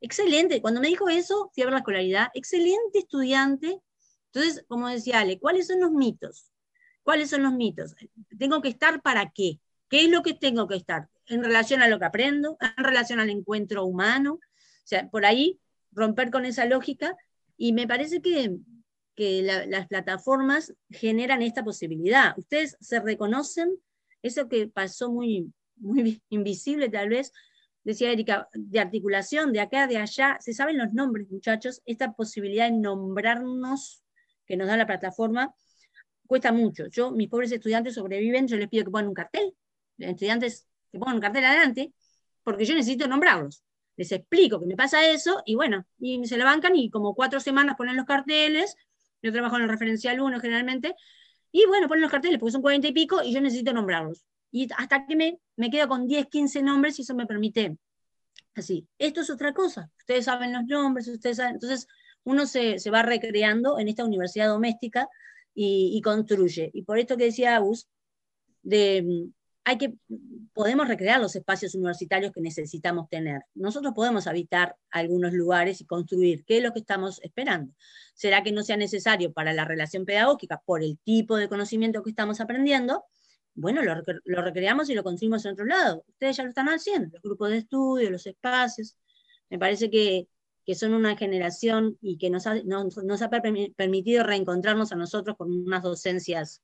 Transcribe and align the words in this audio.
Excelente, 0.00 0.62
cuando 0.62 0.80
me 0.80 0.88
dijo 0.88 1.10
eso, 1.10 1.50
fui 1.54 1.62
a 1.62 1.70
la 1.70 1.76
escolaridad, 1.76 2.28
excelente 2.32 3.00
estudiante, 3.00 3.82
entonces, 4.32 4.64
como 4.66 4.88
decía 4.88 5.20
Ale, 5.20 5.38
¿cuáles 5.38 5.66
son 5.66 5.80
los 5.80 5.92
mitos? 5.92 6.50
¿Cuáles 7.02 7.28
son 7.28 7.42
los 7.42 7.52
mitos? 7.52 7.94
¿Tengo 8.38 8.62
que 8.62 8.70
estar 8.70 9.02
para 9.02 9.30
qué? 9.30 9.60
¿Qué 9.90 10.06
es 10.06 10.10
lo 10.10 10.22
que 10.22 10.32
tengo 10.32 10.66
que 10.66 10.76
estar? 10.76 11.10
En 11.26 11.44
relación 11.44 11.82
a 11.82 11.88
lo 11.88 11.98
que 11.98 12.06
aprendo, 12.06 12.56
en 12.78 12.82
relación 12.82 13.20
al 13.20 13.28
encuentro 13.28 13.84
humano. 13.84 14.34
O 14.34 14.86
sea, 14.86 15.10
por 15.10 15.26
ahí 15.26 15.60
romper 15.90 16.30
con 16.30 16.46
esa 16.46 16.64
lógica. 16.64 17.14
Y 17.56 17.72
me 17.72 17.86
parece 17.86 18.20
que, 18.20 18.58
las 19.68 19.86
plataformas 19.86 20.74
generan 20.90 21.42
esta 21.42 21.62
posibilidad. 21.62 22.36
Ustedes 22.36 22.76
se 22.80 22.98
reconocen 22.98 23.70
eso 24.22 24.48
que 24.48 24.66
pasó 24.66 25.12
muy, 25.12 25.52
muy 25.76 26.22
invisible 26.28 26.88
tal 26.88 27.10
vez, 27.10 27.32
decía 27.84 28.10
Erika, 28.10 28.48
de 28.52 28.80
articulación, 28.80 29.52
de 29.52 29.60
acá, 29.60 29.86
de 29.86 29.98
allá, 29.98 30.38
se 30.40 30.54
saben 30.54 30.78
los 30.78 30.92
nombres, 30.92 31.30
muchachos, 31.30 31.82
esta 31.84 32.12
posibilidad 32.12 32.68
de 32.68 32.78
nombrarnos 32.78 34.02
que 34.46 34.56
nos 34.56 34.66
da 34.66 34.76
la 34.76 34.86
plataforma, 34.86 35.54
cuesta 36.26 36.52
mucho. 36.52 36.86
Yo, 36.86 37.10
mis 37.10 37.28
pobres 37.28 37.52
estudiantes 37.52 37.94
sobreviven, 37.94 38.46
yo 38.48 38.56
les 38.56 38.68
pido 38.68 38.84
que 38.84 38.90
pongan 38.90 39.08
un 39.08 39.14
cartel, 39.14 39.54
estudiantes 39.98 40.66
que 40.90 40.98
pongan 40.98 41.16
un 41.16 41.20
cartel 41.20 41.44
adelante, 41.44 41.92
porque 42.42 42.64
yo 42.64 42.74
necesito 42.74 43.06
nombrarlos. 43.06 43.62
Les 43.96 44.10
explico 44.12 44.58
que 44.60 44.66
me 44.66 44.76
pasa 44.76 45.06
eso, 45.06 45.42
y 45.44 45.54
bueno, 45.54 45.86
y 45.98 46.24
se 46.26 46.36
la 46.36 46.44
bancan, 46.44 46.76
y 46.76 46.90
como 46.90 47.14
cuatro 47.14 47.40
semanas 47.40 47.76
ponen 47.76 47.96
los 47.96 48.06
carteles, 48.06 48.76
yo 49.22 49.32
trabajo 49.32 49.56
en 49.56 49.62
el 49.62 49.68
referencial 49.68 50.20
1 50.20 50.40
generalmente, 50.40 50.94
y 51.50 51.66
bueno, 51.66 51.88
ponen 51.88 52.02
los 52.02 52.10
carteles, 52.10 52.38
porque 52.38 52.52
son 52.52 52.62
cuarenta 52.62 52.88
y 52.88 52.92
pico, 52.92 53.22
y 53.22 53.32
yo 53.32 53.40
necesito 53.40 53.72
nombrarlos. 53.72 54.24
Y 54.50 54.68
hasta 54.76 55.06
que 55.06 55.16
me, 55.16 55.38
me 55.56 55.70
quedo 55.70 55.88
con 55.88 56.06
10, 56.06 56.26
15 56.28 56.62
nombres, 56.62 56.98
y 56.98 57.02
eso 57.02 57.14
me 57.14 57.26
permite 57.26 57.76
así. 58.54 58.86
Esto 58.98 59.20
es 59.20 59.30
otra 59.30 59.52
cosa. 59.52 59.90
Ustedes 59.98 60.24
saben 60.24 60.52
los 60.52 60.64
nombres, 60.64 61.08
ustedes 61.08 61.36
saben. 61.38 61.54
Entonces, 61.54 61.86
uno 62.24 62.46
se, 62.46 62.78
va 62.90 63.02
recreando 63.02 63.78
en 63.78 63.88
esta 63.88 64.04
universidad 64.04 64.48
doméstica 64.48 65.08
y, 65.54 66.00
construye. 66.02 66.70
Y 66.72 66.82
por 66.82 66.98
esto 66.98 67.16
que 67.16 67.24
decía 67.24 67.56
Agus, 67.56 67.88
de, 68.62 69.28
hay 69.64 69.78
que, 69.78 69.94
podemos 70.52 70.88
recrear 70.88 71.20
los 71.20 71.36
espacios 71.36 71.74
universitarios 71.74 72.32
que 72.32 72.40
necesitamos 72.40 73.08
tener. 73.08 73.42
Nosotros 73.54 73.92
podemos 73.94 74.26
habitar 74.26 74.76
algunos 74.90 75.32
lugares 75.32 75.80
y 75.80 75.86
construir. 75.86 76.44
¿Qué 76.44 76.58
es 76.58 76.62
lo 76.62 76.72
que 76.72 76.80
estamos 76.80 77.20
esperando? 77.22 77.72
¿Será 78.14 78.42
que 78.42 78.52
no 78.52 78.62
sea 78.62 78.76
necesario 78.76 79.32
para 79.32 79.52
la 79.52 79.64
relación 79.64 80.04
pedagógica 80.04 80.60
por 80.64 80.82
el 80.82 80.98
tipo 80.98 81.36
de 81.36 81.48
conocimiento 81.48 82.02
que 82.02 82.10
estamos 82.10 82.40
aprendiendo? 82.40 83.04
Bueno, 83.54 83.82
lo, 83.82 84.42
recreamos 84.42 84.90
y 84.90 84.94
lo 84.94 85.04
construimos 85.04 85.44
en 85.44 85.52
otro 85.52 85.64
lado. 85.64 86.04
Ustedes 86.08 86.36
ya 86.36 86.42
lo 86.42 86.48
están 86.48 86.68
haciendo, 86.68 87.10
los 87.12 87.22
grupos 87.22 87.50
de 87.50 87.58
estudio, 87.58 88.10
los 88.10 88.26
espacios. 88.26 88.96
Me 89.48 89.58
parece 89.58 89.90
que, 89.90 90.26
son 90.74 90.94
una 90.94 91.16
generación 91.16 91.98
y 92.00 92.18
que 92.18 92.30
nos 92.30 92.46
ha, 92.46 93.30
permitido 93.76 94.24
reencontrarnos 94.24 94.90
a 94.90 94.96
nosotros 94.96 95.36
con 95.36 95.52
unas 95.52 95.82
docencias 95.82 96.62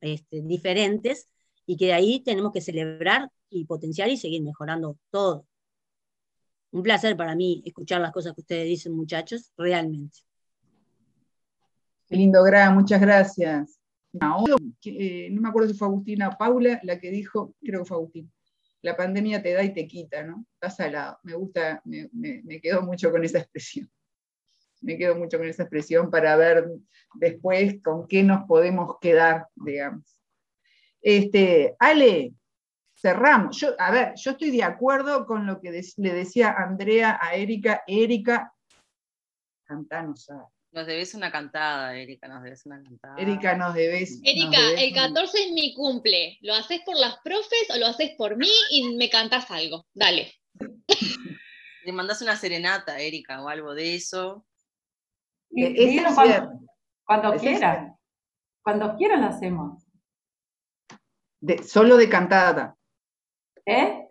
este, 0.00 0.42
diferentes 0.42 1.28
y 1.72 1.76
que 1.78 1.86
de 1.86 1.94
ahí 1.94 2.20
tenemos 2.20 2.52
que 2.52 2.60
celebrar 2.60 3.30
y 3.48 3.64
potenciar 3.64 4.10
y 4.10 4.18
seguir 4.18 4.42
mejorando 4.42 4.98
todo. 5.08 5.46
Un 6.70 6.82
placer 6.82 7.16
para 7.16 7.34
mí 7.34 7.62
escuchar 7.64 8.02
las 8.02 8.12
cosas 8.12 8.34
que 8.34 8.42
ustedes 8.42 8.66
dicen, 8.66 8.92
muchachos, 8.92 9.50
realmente. 9.56 10.18
Qué 12.06 12.16
lindo, 12.16 12.42
Gra, 12.44 12.70
muchas 12.70 13.00
gracias. 13.00 13.80
Eh, 14.84 15.30
no, 15.30 15.40
me 15.40 15.48
acuerdo 15.48 15.70
si 15.70 15.78
fue 15.78 15.88
Agustina 15.88 16.28
o 16.28 16.36
Paula 16.36 16.78
la 16.82 17.00
que 17.00 17.10
dijo, 17.10 17.54
creo 17.62 17.80
que 17.80 17.88
fue 17.88 17.96
Agustina, 17.96 18.28
la 18.82 18.94
pandemia 18.94 19.42
te 19.42 19.54
da 19.54 19.62
y 19.62 19.72
te 19.72 19.86
quita, 19.86 20.24
¿no? 20.24 20.44
Estás 20.52 20.78
al 20.80 20.92
lado. 20.92 21.18
Me 21.22 21.32
gusta, 21.32 21.80
me, 21.86 22.10
me 22.12 22.60
quedo 22.60 22.82
mucho 22.82 23.10
con 23.10 23.24
esa 23.24 23.38
expresión. 23.38 23.90
Me 24.82 24.98
quedo 24.98 25.16
mucho 25.16 25.38
con 25.38 25.48
esa 25.48 25.62
expresión 25.62 26.10
para 26.10 26.36
ver 26.36 26.70
después 27.14 27.80
con 27.82 28.06
qué 28.06 28.22
nos 28.22 28.46
podemos 28.46 28.98
quedar, 29.00 29.46
digamos. 29.54 30.21
Este, 31.02 31.74
Ale, 31.80 32.32
cerramos. 32.94 33.58
Yo, 33.58 33.74
a 33.78 33.90
ver, 33.90 34.12
yo 34.16 34.30
estoy 34.30 34.50
de 34.52 34.62
acuerdo 34.62 35.26
con 35.26 35.46
lo 35.46 35.60
que 35.60 35.82
le 35.96 36.12
decía 36.12 36.54
Andrea 36.56 37.18
a 37.20 37.34
Erika. 37.34 37.82
Erika, 37.86 38.54
cantanos 39.64 40.28
Nos 40.70 40.86
debes 40.86 41.14
una 41.14 41.32
cantada, 41.32 41.96
Erika, 41.96 42.28
nos 42.28 42.44
debes 42.44 42.64
una 42.64 42.80
cantada. 42.82 43.16
Erika, 43.18 43.56
nos 43.56 43.74
debes. 43.74 44.20
Erika, 44.22 44.58
el 44.78 44.94
14 44.94 45.46
es 45.46 45.52
mi 45.52 45.74
cumple. 45.74 46.38
¿Lo 46.40 46.54
haces 46.54 46.80
por 46.86 46.96
las 46.96 47.18
profes 47.24 47.68
o 47.74 47.78
lo 47.78 47.86
haces 47.86 48.12
por 48.16 48.36
mí 48.36 48.50
y 48.70 48.96
me 48.96 49.10
cantas 49.10 49.50
algo? 49.50 49.84
Dale. 49.92 50.32
Le 51.84 51.90
mandas 51.90 52.22
una 52.22 52.36
serenata, 52.36 53.00
Erika, 53.00 53.42
o 53.42 53.48
algo 53.48 53.74
de 53.74 53.96
eso. 53.96 54.46
cuando, 57.04 57.36
quieran. 57.40 57.96
Cuando 58.62 58.94
quieran 58.96 59.22
lo 59.22 59.26
hacemos 59.26 59.81
solo 61.64 61.96
de 61.96 62.08
cantada. 62.08 62.76
¿Eh? 63.66 64.08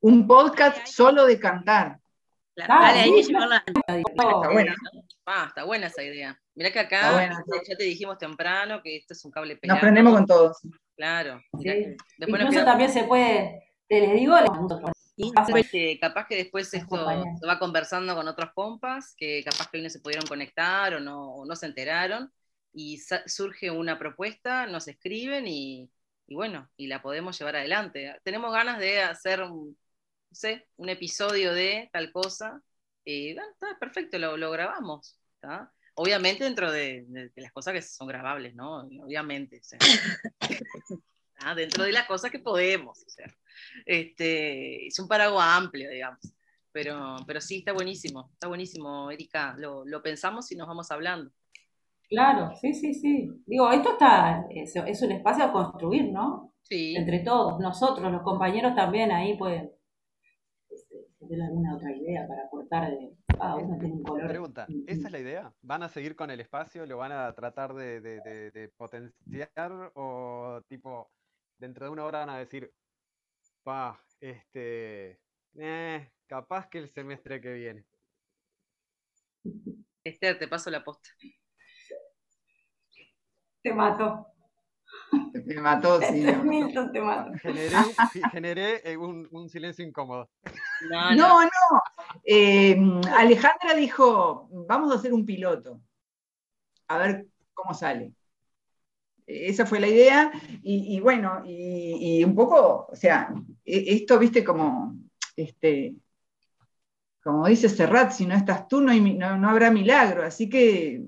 Un 0.00 0.26
podcast 0.26 0.86
solo 0.86 1.26
de 1.26 1.38
cantar. 1.38 1.98
Vale, 2.56 3.00
hay 3.00 3.12
que 3.12 3.22
llevarla. 3.22 3.64
Está 3.66 4.50
buena. 4.50 4.74
Ah, 5.26 5.46
está 5.48 5.64
buena 5.64 5.88
esa 5.88 6.02
idea. 6.02 6.40
Mira 6.54 6.70
que 6.70 6.78
acá 6.78 7.30
ya 7.68 7.76
te 7.76 7.84
dijimos 7.84 8.16
temprano 8.18 8.80
que 8.82 8.96
esto 8.96 9.12
es 9.12 9.24
un 9.24 9.30
cable 9.30 9.56
pegado. 9.56 9.76
Nos 9.76 9.82
prendemos 9.82 10.14
con 10.14 10.26
todos. 10.26 10.58
Claro. 10.96 11.40
Incluso 12.18 12.64
también 12.64 12.90
se 12.90 13.04
puede, 13.04 13.74
te 13.88 14.00
les 14.00 14.14
digo, 14.14 14.36
capaz 16.00 16.26
que 16.26 16.36
después 16.36 16.72
esto 16.72 16.96
se 17.40 17.46
va 17.46 17.58
conversando 17.58 18.14
con 18.14 18.26
otros 18.28 18.50
compas 18.54 19.14
que 19.16 19.42
capaz 19.44 19.68
que 19.70 19.78
hoy 19.78 19.82
no 19.82 19.90
se 19.90 20.00
pudieron 20.00 20.26
conectar 20.26 20.94
o 20.94 21.00
no, 21.00 21.34
o 21.34 21.44
no 21.44 21.54
se 21.56 21.66
enteraron 21.66 22.32
y 22.72 22.98
surge 23.26 23.70
una 23.70 23.98
propuesta, 23.98 24.66
nos 24.66 24.88
escriben 24.88 25.46
y, 25.46 25.90
y 26.26 26.34
bueno, 26.34 26.68
y 26.76 26.86
la 26.88 27.02
podemos 27.02 27.38
llevar 27.38 27.56
adelante. 27.56 28.14
Tenemos 28.24 28.52
ganas 28.52 28.78
de 28.78 29.02
hacer 29.02 29.42
un, 29.42 29.78
no 30.30 30.34
sé, 30.34 30.68
un 30.76 30.88
episodio 30.88 31.54
de 31.54 31.88
tal 31.92 32.12
cosa, 32.12 32.62
y 33.04 33.30
está 33.30 33.78
perfecto, 33.78 34.18
lo, 34.18 34.36
lo 34.36 34.50
grabamos. 34.50 35.18
Obviamente 35.94 36.44
dentro 36.44 36.70
de, 36.70 37.06
las 37.36 37.52
cosas 37.52 37.72
que 37.72 37.82
son 37.82 38.08
grabables, 38.08 38.54
¿no? 38.54 38.80
Obviamente. 39.02 39.62
dentro 41.56 41.84
de 41.84 41.92
las 41.92 42.06
cosas 42.06 42.30
que 42.30 42.40
podemos. 42.40 43.02
O 43.02 43.08
sea, 43.08 43.32
este, 43.84 44.88
es 44.88 44.98
un 44.98 45.08
paraguas 45.08 45.46
amplio, 45.48 45.88
digamos. 45.88 46.20
Pero, 46.72 47.16
pero 47.26 47.40
sí, 47.40 47.58
está 47.58 47.72
buenísimo, 47.72 48.30
está 48.34 48.48
buenísimo, 48.48 49.10
Erika. 49.10 49.54
Lo, 49.56 49.86
lo 49.86 50.02
pensamos 50.02 50.50
y 50.52 50.56
nos 50.56 50.66
vamos 50.66 50.90
hablando. 50.90 51.30
Claro, 52.08 52.54
sí, 52.60 52.72
sí, 52.74 52.94
sí. 52.94 53.30
Digo, 53.46 53.70
esto 53.70 53.92
está, 53.92 54.46
es, 54.50 55.02
un 55.02 55.12
espacio 55.12 55.44
a 55.44 55.52
construir, 55.52 56.12
¿no? 56.12 56.54
Sí. 56.62 56.94
Entre 56.96 57.20
todos, 57.20 57.58
nosotros, 57.60 58.10
los 58.12 58.22
compañeros 58.22 58.74
también 58.74 59.10
ahí 59.10 59.36
pueden 59.36 59.70
este, 60.70 61.08
tener 61.18 61.42
alguna 61.42 61.76
otra 61.76 61.94
idea 61.94 62.26
para 62.26 62.44
aportar 62.44 62.90
de 62.90 63.16
cada 63.26 63.56
uno 63.56 63.78
tiene 63.78 63.94
un 63.94 64.02
color. 64.02 64.28
Pregunta, 64.28 64.66
¿esa 64.86 65.06
es 65.06 65.12
la 65.12 65.18
idea? 65.18 65.54
¿Van 65.62 65.82
a 65.82 65.88
seguir 65.88 66.16
con 66.16 66.30
el 66.30 66.40
espacio? 66.40 66.86
¿Lo 66.86 66.96
van 66.96 67.12
a 67.12 67.32
tratar 67.34 67.74
de, 67.74 68.00
de, 68.00 68.72
potenciar? 68.76 69.92
¿O 69.94 70.62
tipo, 70.68 71.10
dentro 71.58 71.86
de 71.86 71.92
una 71.92 72.04
hora 72.04 72.20
van 72.20 72.30
a 72.30 72.38
decir, 72.38 72.72
pa, 73.62 74.00
este, 74.20 75.20
eh, 75.58 76.10
capaz 76.26 76.68
que 76.68 76.78
el 76.78 76.88
semestre 76.88 77.40
que 77.40 77.52
viene? 77.52 77.84
Esther, 80.04 80.38
te 80.38 80.48
paso 80.48 80.70
la 80.70 80.84
posta. 80.84 81.10
Te 83.66 83.74
mato. 83.74 84.28
Te 85.44 85.60
mató, 85.60 86.00
sí. 86.00 86.24
Milton 86.44 86.92
te 86.92 87.00
mató. 87.00 87.32
Generé, 88.30 88.80
eh, 88.84 88.96
un, 88.96 89.48
silencio 89.48 89.84
incómodo. 89.84 90.30
No, 90.88 91.42
no. 91.42 91.82
Eh, 92.22 92.78
Alejandra 93.18 93.74
dijo, 93.74 94.48
vamos 94.68 94.92
a 94.92 94.94
hacer 94.94 95.12
un 95.12 95.26
piloto. 95.26 95.80
A 96.86 96.98
ver 96.98 97.26
cómo 97.54 97.74
sale. 97.74 98.12
Esa 99.26 99.66
fue 99.66 99.80
la 99.80 99.88
idea. 99.88 100.30
Y, 100.62 101.00
bueno, 101.00 101.42
y, 101.44 102.22
un 102.22 102.36
poco, 102.36 102.86
o 102.88 102.94
sea, 102.94 103.34
e, 103.64 103.96
esto, 103.96 104.16
viste, 104.16 104.44
como, 104.44 104.94
este, 105.34 105.92
como 107.26 107.48
dice 107.48 107.68
Serrat, 107.68 108.12
si 108.12 108.24
no 108.24 108.36
estás 108.36 108.68
tú, 108.68 108.80
no, 108.80 108.92
habrá 109.48 109.68
milagro. 109.72 110.22
Así 110.22 110.48
que 110.48 111.02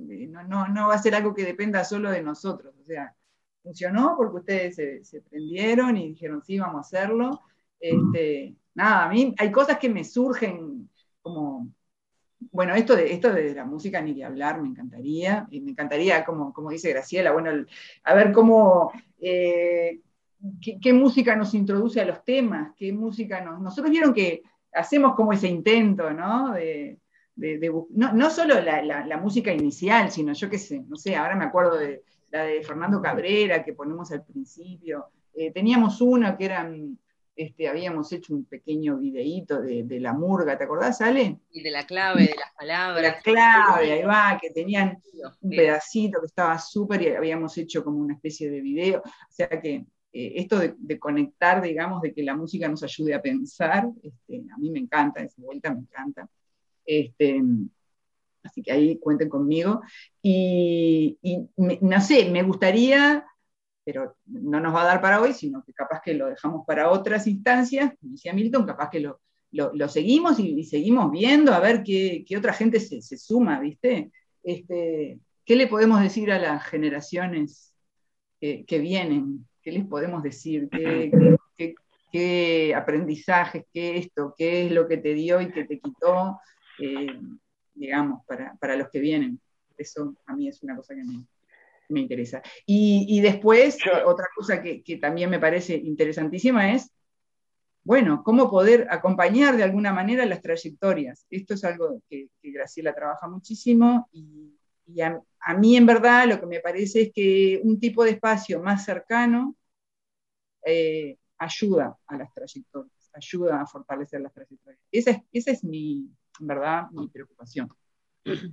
no, 0.49 0.89
va 0.89 0.95
a 0.95 0.99
ser 0.99 1.15
algo 1.15 1.33
que 1.33 1.45
dependa 1.45 1.85
solo 1.85 2.11
de 2.11 2.21
nosotros. 2.21 2.75
O 2.83 2.85
sea, 2.85 3.15
funcionó 3.63 4.15
porque 4.17 4.39
ustedes 4.39 5.09
se, 5.09 5.21
prendieron 5.21 5.97
y 5.97 6.09
dijeron, 6.09 6.43
sí, 6.43 6.59
vamos 6.59 6.79
a 6.79 6.81
hacerlo. 6.81 7.43
Este, 7.79 8.57
nada, 8.75 9.05
a 9.05 9.09
mí 9.09 9.33
hay 9.39 9.53
cosas 9.53 9.79
que 9.79 9.89
me 9.89 10.03
surgen 10.03 10.91
como, 11.23 11.73
bueno, 12.51 12.75
esto 12.75 12.97
de, 12.97 13.13
esto 13.13 13.33
de 13.33 13.55
la 13.55 13.65
música 13.65 14.01
ni 14.01 14.13
de 14.13 14.25
hablar, 14.25 14.61
me 14.61 14.67
encantaría, 14.67 15.47
y 15.53 15.61
me 15.61 15.71
encantaría, 15.71 16.25
como, 16.25 16.53
como 16.53 16.71
dice 16.71 16.91
Graciela, 16.91 17.31
bueno, 17.31 17.65
a 18.03 18.15
ver 18.15 18.33
cómo, 18.33 18.91
eh, 19.21 20.01
qué, 20.83 20.93
música 20.93 21.37
nos 21.37 21.55
introduce 21.55 22.01
a 22.01 22.05
los 22.05 22.25
temas, 22.25 22.73
qué 22.77 22.93
música 22.93 23.41
nos... 23.41 23.61
Nosotros 23.61 23.93
vieron 23.93 24.13
que 24.13 24.43
hacemos 24.79 25.14
como 25.14 25.33
ese 25.33 25.49
intento, 25.49 26.11
¿no? 26.12 26.53
De, 26.53 26.99
no, 27.91 28.31
solo 28.31 28.61
la, 28.61 29.17
música 29.19 29.53
inicial, 29.53 30.11
sino 30.11 30.33
yo 30.33 30.51
qué 30.51 30.59
sé, 30.59 30.83
no 30.88 30.97
sé, 30.97 31.14
ahora 31.14 31.37
me 31.37 31.45
acuerdo 31.45 31.77
de 31.77 32.03
la 32.31 32.43
de 32.43 32.62
Fernando 32.62 33.01
Cabrera 33.01 33.64
que 33.64 33.75
ponemos 33.75 34.11
al 34.11 34.25
principio. 34.25 35.07
Eh, 35.35 35.53
teníamos 35.53 36.01
una 36.01 36.37
que 36.37 36.45
eran, 36.47 36.99
este, 37.37 37.69
habíamos 37.69 38.12
hecho 38.12 38.35
un 38.35 38.45
pequeño 38.45 38.99
videíto 38.99 39.62
de, 39.62 40.01
la 40.01 40.12
murga, 40.12 40.59
¿te 40.59 40.64
acordás, 40.64 41.01
Ale? 41.01 41.38
Y 41.53 41.62
de 41.62 41.71
la 41.71 41.87
clave, 41.87 42.23
de 42.23 42.35
las 42.37 42.53
palabras. 42.55 43.03
la 43.03 43.21
clave, 43.21 43.93
ahí 43.93 44.03
va, 44.03 44.37
que 44.41 44.51
tenían 44.51 45.01
un 45.41 45.51
pedacito 45.51 46.21
que 46.21 46.27
estaba 46.27 46.59
súper 46.59 47.03
y 47.03 47.09
habíamos 47.09 47.57
hecho 47.57 47.85
como 47.85 47.99
una 47.99 48.14
especie 48.14 48.51
de 48.51 48.61
video. 48.61 49.01
O 49.01 49.31
sea 49.31 49.49
que 49.49 49.87
eh, 50.12 50.33
esto 50.37 50.59
de, 50.59 50.99
conectar, 50.99 51.62
digamos, 51.62 52.01
de 52.03 52.14
que 52.14 52.23
la 52.23 52.35
música 52.35 52.68
nos 52.68 52.83
ayude 52.83 53.14
a 53.14 53.23
pensar, 53.23 53.88
este, 54.03 54.42
a 54.55 54.59
mí 54.59 54.71
me 54.71 54.79
encanta, 54.79 55.23
esa 55.23 55.42
vuelta 55.42 55.73
me 55.73 55.81
encanta. 55.81 56.29
Este, 56.85 57.42
así 58.42 58.62
que 58.62 58.73
ahí 58.73 58.99
cuenten 58.99 59.29
conmigo. 59.29 59.83
Y, 60.23 61.18
no 61.57 62.01
sé, 62.01 62.31
me 62.31 62.42
gustaría, 62.42 63.27
pero 63.85 64.16
no 64.27 64.61
nos 64.61 64.75
va 64.75 64.83
a 64.83 64.87
dar 64.87 65.01
para 65.01 65.21
hoy, 65.21 65.35
sino 65.35 65.62
que 65.62 65.73
capaz 65.75 66.01
que 66.03 66.14
lo 66.14 66.29
dejamos 66.29 66.64
para 66.66 66.90
otras 66.90 67.27
instancias, 67.27 67.92
como 68.01 68.12
decía 68.12 68.33
Milton, 68.33 68.66
capaz 68.66 68.90
que 68.90 69.01
lo, 69.01 69.88
seguimos 69.88 70.38
y, 70.38 70.64
seguimos 70.64 71.11
viendo 71.11 71.53
a 71.53 71.61
ver 71.61 71.83
qué, 71.83 72.25
otra 72.37 72.55
gente 72.55 72.81
se, 72.81 73.18
suma, 73.18 73.61
¿viste? 73.61 74.11
Este, 74.42 75.21
¿Qué 75.44 75.57
le 75.57 75.66
podemos 75.66 76.01
decir 76.01 76.33
a 76.33 76.38
las 76.38 76.64
generaciones 76.66 77.75
que, 78.40 78.79
vienen? 78.79 79.47
¿Qué 79.69 79.73
les 79.73 79.85
podemos 79.85 80.23
decir? 80.23 80.67
¿Qué, 80.71 81.75
qué 82.11 82.75
aprendizajes, 82.75 83.67
qué 83.71 83.99
esto, 83.99 84.35
qué 84.35 84.65
es 84.65 84.73
lo 84.73 84.89
que 84.89 84.97
te 84.97 85.13
dio 85.13 85.43
y 85.43 85.53
que 85.53 85.65
te 85.65 85.79
quitó? 85.79 86.41
Eh, 86.79 87.21
digamos, 87.75 88.25
para, 88.25 88.77
los 88.77 88.89
que 88.89 88.99
vienen. 88.99 89.39
Eso 89.77 90.17
a 90.25 90.35
mí 90.35 90.49
es 90.49 90.63
una 90.63 90.75
cosa 90.75 90.95
que 90.95 91.05
me, 91.05 91.23
me 91.91 92.01
interesa. 92.01 92.41
Y, 92.65 93.05
y 93.11 93.21
después, 93.21 93.77
eh, 93.85 93.91
otra 94.07 94.29
cosa 94.35 94.63
que, 94.63 94.83
que 94.83 94.97
también 94.97 95.29
me 95.29 95.39
parece 95.39 95.75
interesantísima 95.75 96.73
es, 96.73 96.91
bueno, 97.85 98.23
cómo 98.25 98.51
poder 98.51 98.87
acompañar 98.89 99.59
de 99.59 99.65
alguna 99.65 99.93
manera 99.93 100.25
las 100.25 100.41
trayectorias. 100.41 101.27
Esto 101.29 101.53
es 101.53 101.65
algo 101.65 102.01
que, 102.09 102.29
que 102.41 102.53
Graciela 102.53 102.95
trabaja 102.95 103.29
muchísimo 103.29 104.09
y, 104.13 104.55
y 104.87 105.03
a, 105.03 105.21
a 105.41 105.55
mí 105.55 105.77
en 105.77 105.85
verdad 105.85 106.27
lo 106.27 106.41
que 106.41 106.47
me 106.47 106.61
parece 106.61 107.03
es 107.03 107.13
que 107.13 107.61
un 107.63 107.79
tipo 107.79 108.03
de 108.03 108.13
espacio 108.13 108.63
más 108.63 108.87
cercano 108.87 109.58
eh, 110.64 111.16
ayuda 111.38 111.97
a 112.07 112.16
las 112.16 112.33
trayectorias, 112.35 113.11
ayuda 113.14 113.61
a 113.61 113.66
fortalecer 113.66 114.21
las 114.21 114.33
trayectorias. 114.33 114.81
Esa 114.90 115.11
es, 115.12 115.18
esa 115.33 115.51
es 115.53 115.64
mi, 115.64 116.09
verdad, 116.40 116.90
mi 116.90 117.09
preocupación. 117.09 117.68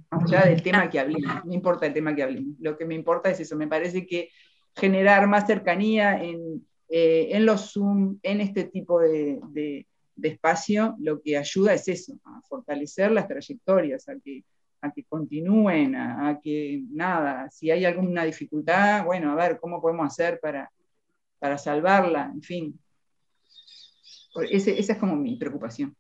Más 0.10 0.24
allá 0.32 0.46
del 0.46 0.62
tema 0.62 0.90
que 0.90 1.00
hablemos, 1.00 1.44
no 1.46 1.54
importa 1.54 1.86
el 1.86 1.94
tema 1.94 2.16
que 2.16 2.24
hablemos, 2.24 2.56
lo 2.60 2.78
que 2.78 2.86
me 2.86 2.96
importa 2.96 3.30
es 3.30 3.40
eso, 3.40 3.56
me 3.58 3.68
parece 3.68 4.06
que 4.06 4.30
generar 4.76 5.28
más 5.28 5.48
cercanía 5.48 6.24
en, 6.24 6.66
eh, 6.90 7.30
en 7.32 7.46
los 7.46 7.72
Zoom, 7.74 8.20
en 8.24 8.42
este 8.42 8.66
tipo 8.66 9.00
de, 9.00 9.40
de- 9.50 9.86
de 10.18 10.30
espacio, 10.30 10.96
lo 11.00 11.22
que 11.22 11.38
ayuda 11.38 11.74
es 11.74 11.88
eso, 11.90 12.18
a 12.24 12.40
fortalecer 12.48 13.12
las 13.12 13.28
trayectorias, 13.28 14.08
a 14.08 14.16
que, 14.18 14.46
a 14.80 14.90
que 14.92 15.04
continúen, 15.04 15.94
a, 15.96 16.30
a 16.30 16.40
que 16.40 16.84
nada, 16.90 17.50
si 17.52 17.70
hay 17.70 17.84
alguna 17.84 18.24
dificultad, 18.24 19.04
bueno, 19.04 19.34
a 19.34 19.36
ver 19.36 19.60
cómo 19.60 19.82
podemos 19.82 20.08
hacer 20.08 20.40
para, 20.40 20.72
para 21.46 21.60
salvarla, 21.60 22.32
en 22.34 22.42
fin. 22.42 22.80
Ese- 24.50 24.80
esa 24.80 24.94
es 24.94 25.00
como 25.00 25.16
mi 25.16 25.36
preocupación. 25.36 25.96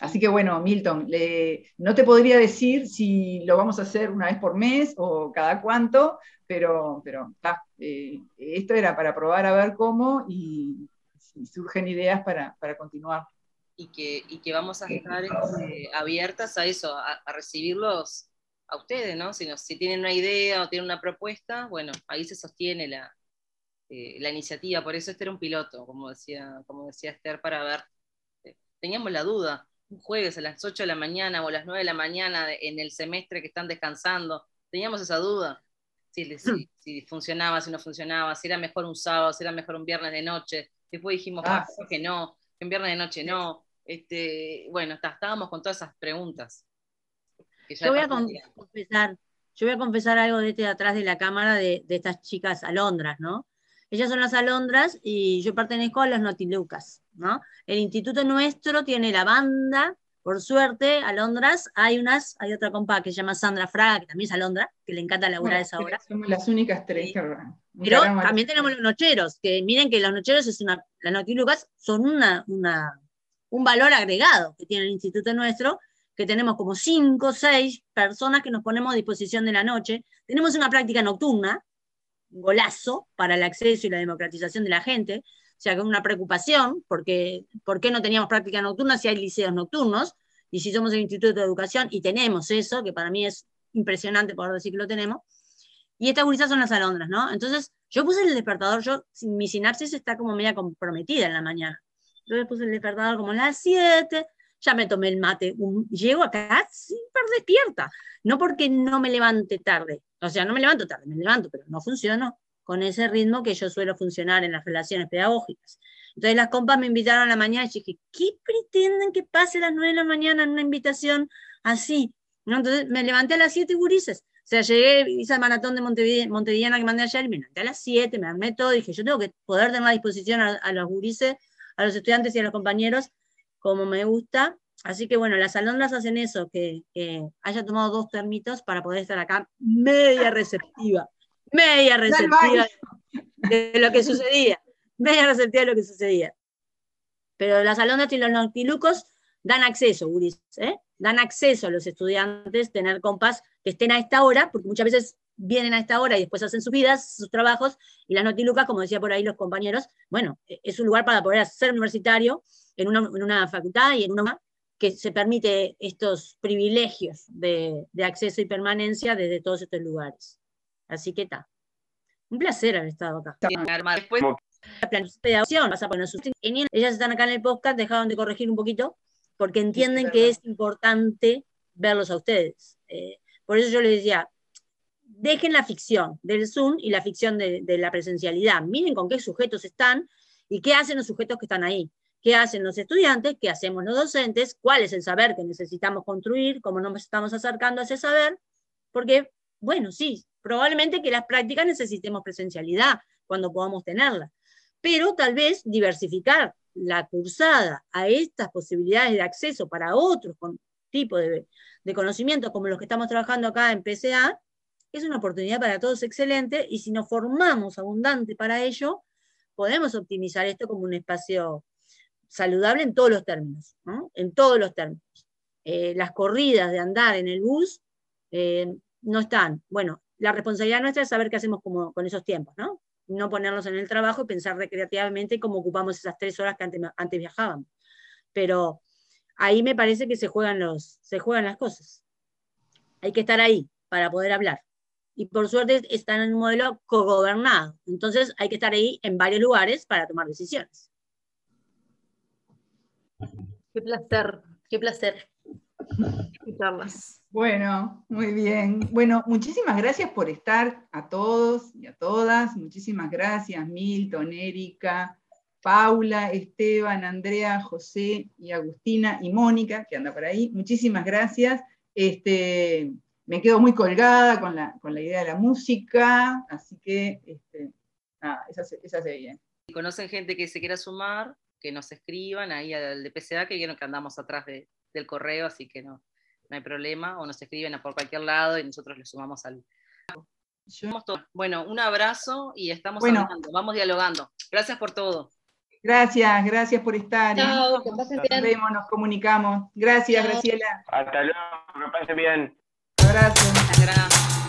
Así 0.00 0.20
que 0.20 0.28
bueno, 0.28 0.60
Milton, 0.60 1.06
le- 1.08 1.72
no 1.78 1.94
te 1.96 2.04
podría 2.04 2.38
decir 2.38 2.86
si 2.88 3.44
lo 3.44 3.56
vamos 3.56 3.78
a 3.78 3.82
hacer 3.82 4.10
una 4.10 4.26
vez 4.26 4.38
por 4.38 4.54
mes 4.56 4.94
o 4.96 5.32
cada 5.32 5.60
cuánto, 5.60 6.18
pero, 6.46 7.00
pero 7.04 7.34
eh, 7.78 8.20
esto 8.36 8.74
era 8.74 8.94
para 8.94 9.14
probar 9.14 9.46
a 9.46 9.52
ver 9.54 9.74
cómo 9.74 10.26
y 10.28 10.88
si 11.18 11.44
surgen 11.46 11.88
ideas 11.88 12.22
para, 12.24 12.54
para 12.60 12.76
continuar. 12.76 13.24
y 13.76 13.88
que, 13.88 14.22
y 14.28 14.38
que 14.38 14.52
vamos 14.52 14.82
a 14.82 14.86
estar 14.86 15.24
este, 15.24 15.90
abiertas 15.92 16.56
a 16.58 16.64
eso, 16.64 16.96
a, 16.96 17.14
a 17.26 17.32
recibirlos 17.32 18.28
a 18.68 18.76
ustedes, 18.76 19.16
¿no? 19.16 19.32
Si, 19.32 19.46
nos- 19.48 19.62
si 19.62 19.76
tienen 19.76 19.98
una 20.00 20.12
idea 20.12 20.62
o 20.62 20.68
tienen 20.68 20.84
una 20.84 21.00
propuesta, 21.00 21.66
bueno, 21.66 21.90
ahí 22.06 22.24
se 22.24 22.36
sostiene 22.36 22.86
la, 22.86 23.12
eh, 23.88 24.16
la 24.20 24.30
iniciativa. 24.30 24.82
Por 24.82 24.94
eso 24.96 25.10
este 25.10 25.24
era 25.24 25.30
un 25.32 25.38
piloto, 25.38 25.86
como 25.86 26.08
decía, 26.10 26.62
como 26.66 26.86
decía 26.86 27.10
Esther, 27.12 27.40
para 27.40 27.62
ver. 27.64 27.80
eh, 28.44 28.56
teníamos 28.80 29.10
la 29.12 29.22
duda, 29.24 29.66
un 29.90 30.00
jueves 30.00 30.38
a 30.38 30.40
las 30.40 30.64
8 30.64 30.82
de 30.82 30.86
la 30.88 30.94
mañana 30.94 31.42
o 31.44 31.48
a 31.48 31.52
las 31.52 31.66
9 31.66 31.80
de 31.80 31.84
la 31.84 31.94
mañana 31.94 32.46
de- 32.46 32.58
en 32.62 32.78
el 32.80 32.90
semestre 32.90 33.40
que 33.40 33.48
están 33.48 33.68
descansando, 33.68 34.44
teníamos 34.70 35.00
esa 35.00 35.16
duda. 35.18 35.62
Si, 36.10 36.38
si, 36.38 36.70
si 36.78 37.02
funcionaba, 37.06 37.60
si 37.60 37.70
no 37.70 37.78
funcionaba, 37.78 38.34
si 38.36 38.46
era 38.48 38.56
mejor 38.58 38.84
un 38.84 38.94
sábado, 38.96 39.32
si 39.32 39.42
era 39.44 39.52
mejor 39.52 39.74
un 39.76 39.84
viernes 39.84 40.12
de 40.12 40.22
noche. 40.22 40.70
Después 40.90 41.16
dijimos, 41.18 41.44
Ah, 41.46 41.64
"Ah, 41.68 41.72
creo 41.76 41.88
que 41.88 41.98
no, 41.98 42.36
que 42.58 42.64
en 42.64 42.68
viernes 42.68 42.90
de 42.92 42.96
noche 42.96 43.24
no. 43.24 43.64
Este, 43.84 44.66
bueno, 44.70 44.94
está- 44.94 45.10
estábamos 45.10 45.50
con 45.50 45.60
todas 45.62 45.76
esas 45.78 45.94
preguntas. 45.98 46.64
que 47.66 47.74
ya 47.74 47.86
Yo 47.86 47.92
voy 47.92 48.00
a 48.00 48.08
confesar, 48.54 49.16
yo 49.56 49.66
voy 49.66 49.74
a 49.74 49.78
confesar 49.78 50.18
algo 50.18 50.38
de 50.38 50.50
este 50.50 50.62
de 50.62 50.68
atrás 50.68 50.94
de 50.94 51.02
la 51.04 51.18
cámara 51.18 51.54
de, 51.54 51.82
de 51.86 51.96
estas 51.96 52.20
chicas 52.22 52.62
alondras, 52.62 53.18
¿no? 53.20 53.46
Ellas 53.94 54.10
son 54.10 54.18
las 54.18 54.34
alondras 54.34 54.98
y 55.04 55.40
yo 55.42 55.54
pertenezco 55.54 56.00
a 56.00 56.08
los 56.08 56.18
notilucas, 56.18 57.00
¿no? 57.14 57.40
El 57.64 57.78
instituto 57.78 58.24
nuestro 58.24 58.82
tiene 58.82 59.12
la 59.12 59.22
banda, 59.22 59.96
por 60.20 60.40
suerte, 60.40 60.98
alondras, 60.98 61.70
hay 61.76 62.00
unas, 62.00 62.34
hay 62.40 62.52
otra 62.52 62.72
compa 62.72 63.04
que 63.04 63.10
se 63.10 63.18
llama 63.18 63.36
Sandra 63.36 63.68
Fraga, 63.68 64.00
que 64.00 64.06
también 64.06 64.26
es 64.26 64.32
alondra, 64.32 64.68
que 64.84 64.94
le 64.94 65.00
encanta 65.00 65.30
laburar 65.30 65.58
a 65.58 65.60
esa 65.60 65.78
hora. 65.78 66.00
Somos 66.08 66.28
las 66.28 66.48
únicas 66.48 66.84
tres 66.84 67.12
que 67.12 67.22
Pero 67.84 68.00
también 68.00 68.48
tenemos 68.48 68.72
los 68.72 68.80
nocheros, 68.80 69.38
que 69.40 69.62
miren 69.62 69.88
que 69.88 70.00
los 70.00 70.12
nocheros 70.12 70.44
es 70.48 70.60
una, 70.60 70.84
las 71.00 71.12
notilucas 71.12 71.68
son 71.76 72.00
una, 72.00 72.44
una, 72.48 73.00
un 73.50 73.62
valor 73.62 73.92
agregado 73.92 74.56
que 74.58 74.66
tiene 74.66 74.86
el 74.86 74.90
instituto 74.90 75.32
nuestro, 75.34 75.78
que 76.16 76.26
tenemos 76.26 76.56
como 76.56 76.74
cinco 76.74 77.28
o 77.28 77.32
seis 77.32 77.84
personas 77.92 78.42
que 78.42 78.50
nos 78.50 78.64
ponemos 78.64 78.92
a 78.92 78.96
disposición 78.96 79.44
de 79.44 79.52
la 79.52 79.62
noche. 79.62 80.04
Tenemos 80.26 80.56
una 80.56 80.68
práctica 80.68 81.00
nocturna, 81.00 81.64
golazo 82.34 83.06
para 83.16 83.36
el 83.36 83.42
acceso 83.42 83.86
y 83.86 83.90
la 83.90 83.98
democratización 83.98 84.64
de 84.64 84.70
la 84.70 84.82
gente, 84.82 85.22
o 85.24 85.60
sea, 85.64 85.72
es 85.72 85.78
una 85.78 86.02
preocupación, 86.02 86.84
porque 86.88 87.46
¿por 87.64 87.80
qué 87.80 87.90
no 87.90 88.02
teníamos 88.02 88.28
práctica 88.28 88.60
nocturna 88.60 88.98
si 88.98 89.08
hay 89.08 89.16
liceos 89.16 89.54
nocturnos? 89.54 90.14
Y 90.50 90.60
si 90.60 90.72
somos 90.72 90.92
el 90.92 91.00
Instituto 91.00 91.34
de 91.34 91.46
Educación 91.46 91.88
y 91.90 92.00
tenemos 92.00 92.50
eso, 92.50 92.84
que 92.84 92.92
para 92.92 93.10
mí 93.10 93.26
es 93.26 93.46
impresionante 93.72 94.34
poder 94.34 94.52
decir 94.52 94.72
que 94.72 94.78
lo 94.78 94.86
tenemos, 94.86 95.22
y 95.98 96.08
estas 96.08 96.24
gurisas 96.24 96.48
son 96.50 96.60
las 96.60 96.72
alondras, 96.72 97.08
¿no? 97.08 97.32
Entonces, 97.32 97.72
yo 97.88 98.04
puse 98.04 98.22
el 98.22 98.34
despertador, 98.34 98.82
yo, 98.82 99.04
mi 99.22 99.48
sinapsis 99.48 99.94
está 99.94 100.16
como 100.16 100.34
media 100.34 100.54
comprometida 100.54 101.26
en 101.26 101.32
la 101.32 101.42
mañana. 101.42 101.80
Le 102.26 102.46
puse 102.46 102.64
el 102.64 102.70
despertador 102.70 103.16
como 103.16 103.30
a 103.30 103.34
las 103.34 103.58
7, 103.58 104.26
ya 104.64 104.74
me 104.74 104.86
tomé 104.86 105.08
el 105.08 105.18
mate, 105.18 105.54
llego 105.90 106.22
acá 106.22 106.66
súper 106.72 107.22
despierta. 107.36 107.90
No 108.22 108.38
porque 108.38 108.70
no 108.70 109.00
me 109.00 109.10
levante 109.10 109.58
tarde, 109.58 110.02
o 110.20 110.30
sea, 110.30 110.44
no 110.44 110.54
me 110.54 110.60
levanto 110.60 110.86
tarde, 110.86 111.04
me 111.06 111.16
levanto, 111.16 111.50
pero 111.50 111.64
no 111.66 111.80
funciono 111.80 112.38
con 112.62 112.82
ese 112.82 113.08
ritmo 113.08 113.42
que 113.42 113.52
yo 113.52 113.68
suelo 113.68 113.94
funcionar 113.94 114.42
en 114.42 114.52
las 114.52 114.64
relaciones 114.64 115.08
pedagógicas. 115.08 115.78
Entonces 116.16 116.36
las 116.36 116.48
compas 116.48 116.78
me 116.78 116.86
invitaron 116.86 117.24
a 117.24 117.26
la 117.26 117.36
mañana 117.36 117.66
y 117.66 117.78
dije, 117.78 117.98
¿qué 118.10 118.30
pretenden 118.42 119.12
que 119.12 119.24
pase 119.24 119.58
a 119.58 119.62
las 119.62 119.72
9 119.74 119.88
de 119.88 119.94
la 119.94 120.04
mañana 120.04 120.44
en 120.44 120.50
una 120.50 120.62
invitación 120.62 121.28
así? 121.62 122.14
¿No? 122.46 122.58
Entonces 122.58 122.88
me 122.88 123.02
levanté 123.02 123.34
a 123.34 123.36
las 123.36 123.52
7 123.52 123.74
gurises. 123.74 124.24
O 124.44 124.46
sea, 124.46 124.62
llegué, 124.62 125.04
hice 125.10 125.34
el 125.34 125.40
maratón 125.40 125.74
de 125.74 125.82
Montevideo, 125.82 126.28
Montevideana 126.30 126.78
que 126.78 126.84
mandé 126.84 127.02
ayer, 127.02 127.28
me 127.28 127.38
levanté 127.38 127.60
a 127.60 127.64
las 127.64 127.80
7, 127.82 128.18
me 128.18 128.26
armé 128.26 128.54
todo, 128.54 128.70
dije, 128.70 128.92
yo 128.92 129.04
tengo 129.04 129.18
que 129.18 129.32
poder 129.44 129.72
tener 129.72 129.88
a 129.88 129.92
disposición 129.92 130.40
a, 130.40 130.54
a 130.56 130.72
los 130.72 130.86
gurises, 130.86 131.36
a 131.76 131.84
los 131.84 131.94
estudiantes 131.94 132.34
y 132.34 132.38
a 132.38 132.42
los 132.42 132.52
compañeros 132.52 133.10
como 133.64 133.86
me 133.86 134.04
gusta. 134.04 134.58
Así 134.84 135.08
que 135.08 135.16
bueno, 135.16 135.36
las 135.36 135.56
alondras 135.56 135.94
hacen 135.94 136.18
eso, 136.18 136.50
que, 136.52 136.82
que 136.92 137.26
haya 137.40 137.64
tomado 137.64 137.90
dos 137.90 138.10
termitos 138.10 138.60
para 138.60 138.82
poder 138.82 139.00
estar 139.00 139.18
acá 139.18 139.48
media 139.58 140.30
receptiva, 140.30 141.08
media 141.50 141.96
receptiva 141.96 142.66
de 143.36 143.72
lo 143.76 143.90
que 143.90 144.04
sucedía, 144.04 144.62
media 144.98 145.26
receptiva 145.26 145.62
de 145.62 145.66
lo 145.66 145.74
que 145.74 145.82
sucedía. 145.82 146.34
Pero 147.38 147.64
las 147.64 147.78
alondras 147.78 148.12
y 148.12 148.18
los 148.18 148.30
noctilucos 148.30 149.06
dan 149.42 149.62
acceso, 149.62 150.08
guris, 150.08 150.42
¿eh? 150.58 150.76
dan 150.98 151.18
acceso 151.18 151.68
a 151.68 151.70
los 151.70 151.86
estudiantes, 151.86 152.70
tener 152.70 153.00
compas 153.00 153.42
que 153.62 153.70
estén 153.70 153.92
a 153.92 153.98
esta 153.98 154.22
hora, 154.24 154.52
porque 154.52 154.68
muchas 154.68 154.84
veces 154.84 155.16
vienen 155.36 155.74
a 155.74 155.80
esta 155.80 156.00
hora 156.00 156.16
y 156.16 156.20
después 156.20 156.42
hacen 156.42 156.62
sus 156.62 156.70
vidas, 156.70 157.16
sus 157.16 157.30
trabajos, 157.30 157.78
y 158.06 158.14
las 158.14 158.24
notilucas, 158.24 158.66
como 158.66 158.80
decía 158.80 159.00
por 159.00 159.12
ahí 159.12 159.22
los 159.22 159.36
compañeros, 159.36 159.86
bueno, 160.10 160.38
e- 160.46 160.60
es 160.62 160.78
un 160.80 160.86
lugar 160.86 161.04
para 161.04 161.22
poder 161.22 161.44
ser 161.46 161.70
universitario 161.70 162.42
en 162.76 162.88
una, 162.88 163.00
en 163.00 163.22
una 163.22 163.48
facultad 163.48 163.94
y 163.94 164.04
en 164.04 164.12
una 164.12 164.40
que 164.78 164.90
se 164.90 165.12
permite 165.12 165.76
estos 165.78 166.36
privilegios 166.40 167.24
de, 167.28 167.86
de 167.92 168.04
acceso 168.04 168.40
y 168.40 168.46
permanencia 168.46 169.14
desde 169.14 169.40
todos 169.40 169.62
estos 169.62 169.80
lugares. 169.80 170.38
Así 170.88 171.12
que 171.12 171.22
está. 171.22 171.48
Un 172.28 172.38
placer 172.38 172.76
haber 172.76 172.88
estado 172.88 173.18
acá. 173.18 173.36
Después, 173.96 174.22
La 174.80 174.90
planificación, 174.90 175.70
vas 175.70 175.82
a 175.82 175.88
poner 175.88 176.08
sus 176.08 176.20
ellas 176.42 176.92
están 176.94 177.12
acá 177.12 177.24
en 177.24 177.30
el 177.30 177.42
podcast, 177.42 177.76
dejaron 177.76 178.08
de 178.08 178.16
corregir 178.16 178.50
un 178.50 178.56
poquito, 178.56 178.96
porque 179.36 179.60
entienden 179.60 180.10
que 180.10 180.28
es 180.28 180.40
importante 180.44 181.44
verlos 181.74 182.10
a 182.10 182.16
ustedes. 182.16 182.78
Eh, 182.88 183.18
por 183.44 183.58
eso 183.58 183.68
yo 183.70 183.80
les 183.80 183.96
decía, 183.96 184.28
dejen 185.18 185.52
la 185.52 185.64
ficción 185.64 186.18
del 186.22 186.46
Zoom 186.48 186.76
y 186.78 186.90
la 186.90 187.02
ficción 187.02 187.38
de, 187.38 187.62
la 187.78 187.90
presencialidad. 187.90 188.62
Miren 188.62 188.94
con 188.94 189.08
qué 189.08 189.18
sujetos 189.18 189.64
están 189.64 190.08
y 190.48 190.60
qué 190.60 190.74
hacen 190.74 190.96
los 190.96 191.06
sujetos 191.06 191.38
que 191.38 191.46
están 191.46 191.64
ahí. 191.64 191.90
¿Qué 192.22 192.34
hacen 192.34 192.64
los 192.64 192.78
estudiantes? 192.78 193.36
¿Qué 193.40 193.50
hacemos 193.50 193.84
los 193.84 193.96
docentes? 193.96 194.56
¿Cuál 194.60 194.82
es 194.82 194.92
el 194.94 195.02
saber 195.02 195.34
que 195.36 195.44
necesitamos 195.44 196.04
construir? 196.04 196.60
¿Cómo 196.62 196.80
nos 196.80 196.96
estamos 197.02 197.34
acercando 197.34 197.80
a 197.80 197.84
ese 197.84 197.98
saber? 197.98 198.38
Porque, 198.92 199.30
bueno, 199.60 199.92
sí, 199.92 200.24
probablemente 200.40 201.02
que 201.02 201.10
las 201.10 201.26
prácticas 201.26 201.66
necesitemos 201.66 202.22
presencialidad 202.22 203.00
cuando 203.26 203.52
podamos 203.52 203.84
tenerla, 203.84 204.30
pero 204.80 205.14
tal 205.14 205.34
vez 205.34 205.62
diversificar 205.64 206.54
la 206.74 207.06
cursada 207.06 207.84
a 207.92 208.08
estas 208.08 208.50
posibilidades 208.50 209.12
de 209.12 209.22
acceso 209.22 209.68
para 209.68 209.94
otros 209.94 210.36
tipos 210.90 211.20
de, 211.20 211.46
de 211.84 211.94
conocimientos 211.94 212.50
como 212.50 212.68
los 212.68 212.78
que 212.78 212.84
estamos 212.84 213.08
trabajando 213.08 213.48
acá 213.48 213.72
en 213.72 213.82
PCA, 213.82 214.40
es 214.98 215.04
una 215.04 215.16
oportunidad 215.16 215.60
para 215.60 215.78
todos 215.78 216.02
excelente 216.02 216.66
y 216.68 216.78
si 216.78 216.90
nos 216.90 217.08
formamos 217.08 217.78
abundante 217.78 218.36
para 218.36 218.62
ello, 218.62 219.02
podemos 219.54 219.94
optimizar 219.94 220.46
esto 220.46 220.66
como 220.66 220.80
un 220.80 220.94
espacio 220.94 221.64
saludable 222.28 222.82
en 222.82 222.94
todos 222.94 223.10
los 223.10 223.24
términos, 223.24 223.76
¿no? 223.84 224.10
En 224.14 224.32
todos 224.32 224.58
los 224.58 224.74
términos. 224.74 225.02
Eh, 225.64 225.94
las 225.96 226.12
corridas 226.12 226.70
de 226.70 226.78
andar 226.78 227.16
en 227.16 227.28
el 227.28 227.40
bus 227.40 227.80
eh, 228.30 228.72
no 229.02 229.20
están. 229.20 229.62
Bueno, 229.68 230.02
la 230.18 230.32
responsabilidad 230.32 230.80
nuestra 230.80 231.02
es 231.02 231.08
saber 231.08 231.30
qué 231.30 231.36
hacemos 231.36 231.60
como, 231.62 231.92
con 231.92 232.06
esos 232.06 232.24
tiempos, 232.24 232.54
¿no? 232.56 232.80
No 233.06 233.28
ponerlos 233.30 233.66
en 233.66 233.76
el 233.76 233.88
trabajo 233.88 234.22
y 234.22 234.26
pensar 234.26 234.56
recreativamente 234.56 235.38
cómo 235.40 235.58
ocupamos 235.58 235.98
esas 235.98 236.16
tres 236.18 236.38
horas 236.40 236.56
que 236.56 236.64
antes, 236.64 236.80
antes 236.96 237.18
viajábamos. 237.18 237.66
Pero 238.32 238.82
ahí 239.36 239.62
me 239.62 239.74
parece 239.74 240.08
que 240.08 240.16
se 240.16 240.28
juegan, 240.28 240.58
los, 240.58 240.98
se 241.02 241.18
juegan 241.18 241.44
las 241.44 241.56
cosas. 241.56 242.02
Hay 243.00 243.12
que 243.12 243.20
estar 243.20 243.40
ahí 243.40 243.68
para 243.88 244.10
poder 244.10 244.32
hablar. 244.32 244.60
Y 245.16 245.26
por 245.26 245.48
suerte 245.48 245.82
están 245.90 246.20
en 246.20 246.34
un 246.34 246.40
modelo 246.40 246.80
cogobernado. 246.86 247.76
Entonces 247.86 248.34
hay 248.38 248.48
que 248.48 248.56
estar 248.56 248.72
ahí 248.72 248.98
en 249.02 249.18
varios 249.18 249.40
lugares 249.40 249.86
para 249.86 250.06
tomar 250.06 250.26
decisiones. 250.26 250.90
Qué 253.72 253.82
placer, 253.82 254.42
qué 254.68 254.78
placer 254.78 255.28
escucharlas. 256.32 257.22
Bueno, 257.30 258.04
muy 258.08 258.32
bien. 258.32 258.80
Bueno, 258.92 259.24
muchísimas 259.26 259.76
gracias 259.76 260.10
por 260.10 260.28
estar 260.28 260.86
a 260.92 261.08
todos 261.08 261.74
y 261.74 261.86
a 261.86 261.94
todas. 261.94 262.56
Muchísimas 262.56 263.10
gracias, 263.10 263.66
Milton, 263.66 264.32
Erika, 264.32 265.18
Paula, 265.60 266.30
Esteban, 266.30 267.04
Andrea, 267.04 267.60
José 267.60 268.30
y 268.38 268.52
Agustina 268.52 269.18
y 269.22 269.32
Mónica, 269.32 269.86
que 269.88 269.96
anda 269.96 270.12
por 270.12 270.24
ahí. 270.24 270.50
Muchísimas 270.50 271.04
gracias. 271.04 271.62
Este, 271.94 272.92
me 273.26 273.40
quedo 273.40 273.60
muy 273.60 273.74
colgada 273.74 274.40
con 274.40 274.54
la, 274.54 274.74
con 274.80 274.94
la 274.94 275.00
idea 275.00 275.20
de 275.20 275.26
la 275.26 275.36
música, 275.36 276.44
así 276.48 276.78
que 276.82 277.20
este, 277.26 277.72
esa, 278.50 278.76
esa 278.82 279.02
se 279.02 279.16
bien. 279.16 279.40
Si 279.66 279.72
conocen 279.72 280.08
gente 280.08 280.36
que 280.36 280.46
se 280.46 280.60
quiera 280.60 280.76
sumar, 280.76 281.34
que 281.60 281.72
nos 281.72 281.90
escriban 281.92 282.52
ahí 282.52 282.74
al 282.74 283.02
de 283.02 283.10
PCA, 283.10 283.46
que 283.46 283.54
vieron 283.54 283.76
que 283.76 283.84
andamos 283.84 284.18
atrás 284.18 284.44
del 284.46 285.06
correo, 285.06 285.46
así 285.46 285.66
que 285.66 285.82
no, 285.82 286.02
no 286.50 286.56
hay 286.56 286.60
problema, 286.60 287.18
o 287.18 287.26
nos 287.26 287.40
escriben 287.40 287.80
por 287.80 287.94
cualquier 287.94 288.22
lado 288.22 288.58
y 288.58 288.64
nosotros 288.64 288.98
le 288.98 289.06
sumamos 289.06 289.44
al... 289.46 289.64
Bueno, 291.32 291.64
un 291.64 291.78
abrazo 291.78 292.52
y 292.56 292.70
estamos 292.70 293.04
hablando, 293.04 293.50
vamos 293.52 293.74
dialogando. 293.74 294.30
Gracias 294.50 294.78
por 294.78 294.92
todo. 294.92 295.30
Gracias, 295.82 296.44
gracias 296.46 296.82
por 296.82 296.96
estar. 296.96 297.38
¿eh? 297.38 297.42
Chao, 297.42 297.82
que 297.82 297.90
pasen 297.90 298.20
bien. 298.22 298.40
Nos 298.40 298.50
vemos, 298.50 298.70
nos 298.70 298.86
comunicamos. 298.88 299.70
Gracias, 299.74 300.26
Graciela. 300.26 300.82
Hasta 300.86 301.22
luego, 301.22 301.38
que 301.74 301.98
pasen 301.98 302.16
bien. 302.16 302.63
Abrazo. 303.04 303.44
Gracias. 303.76 304.43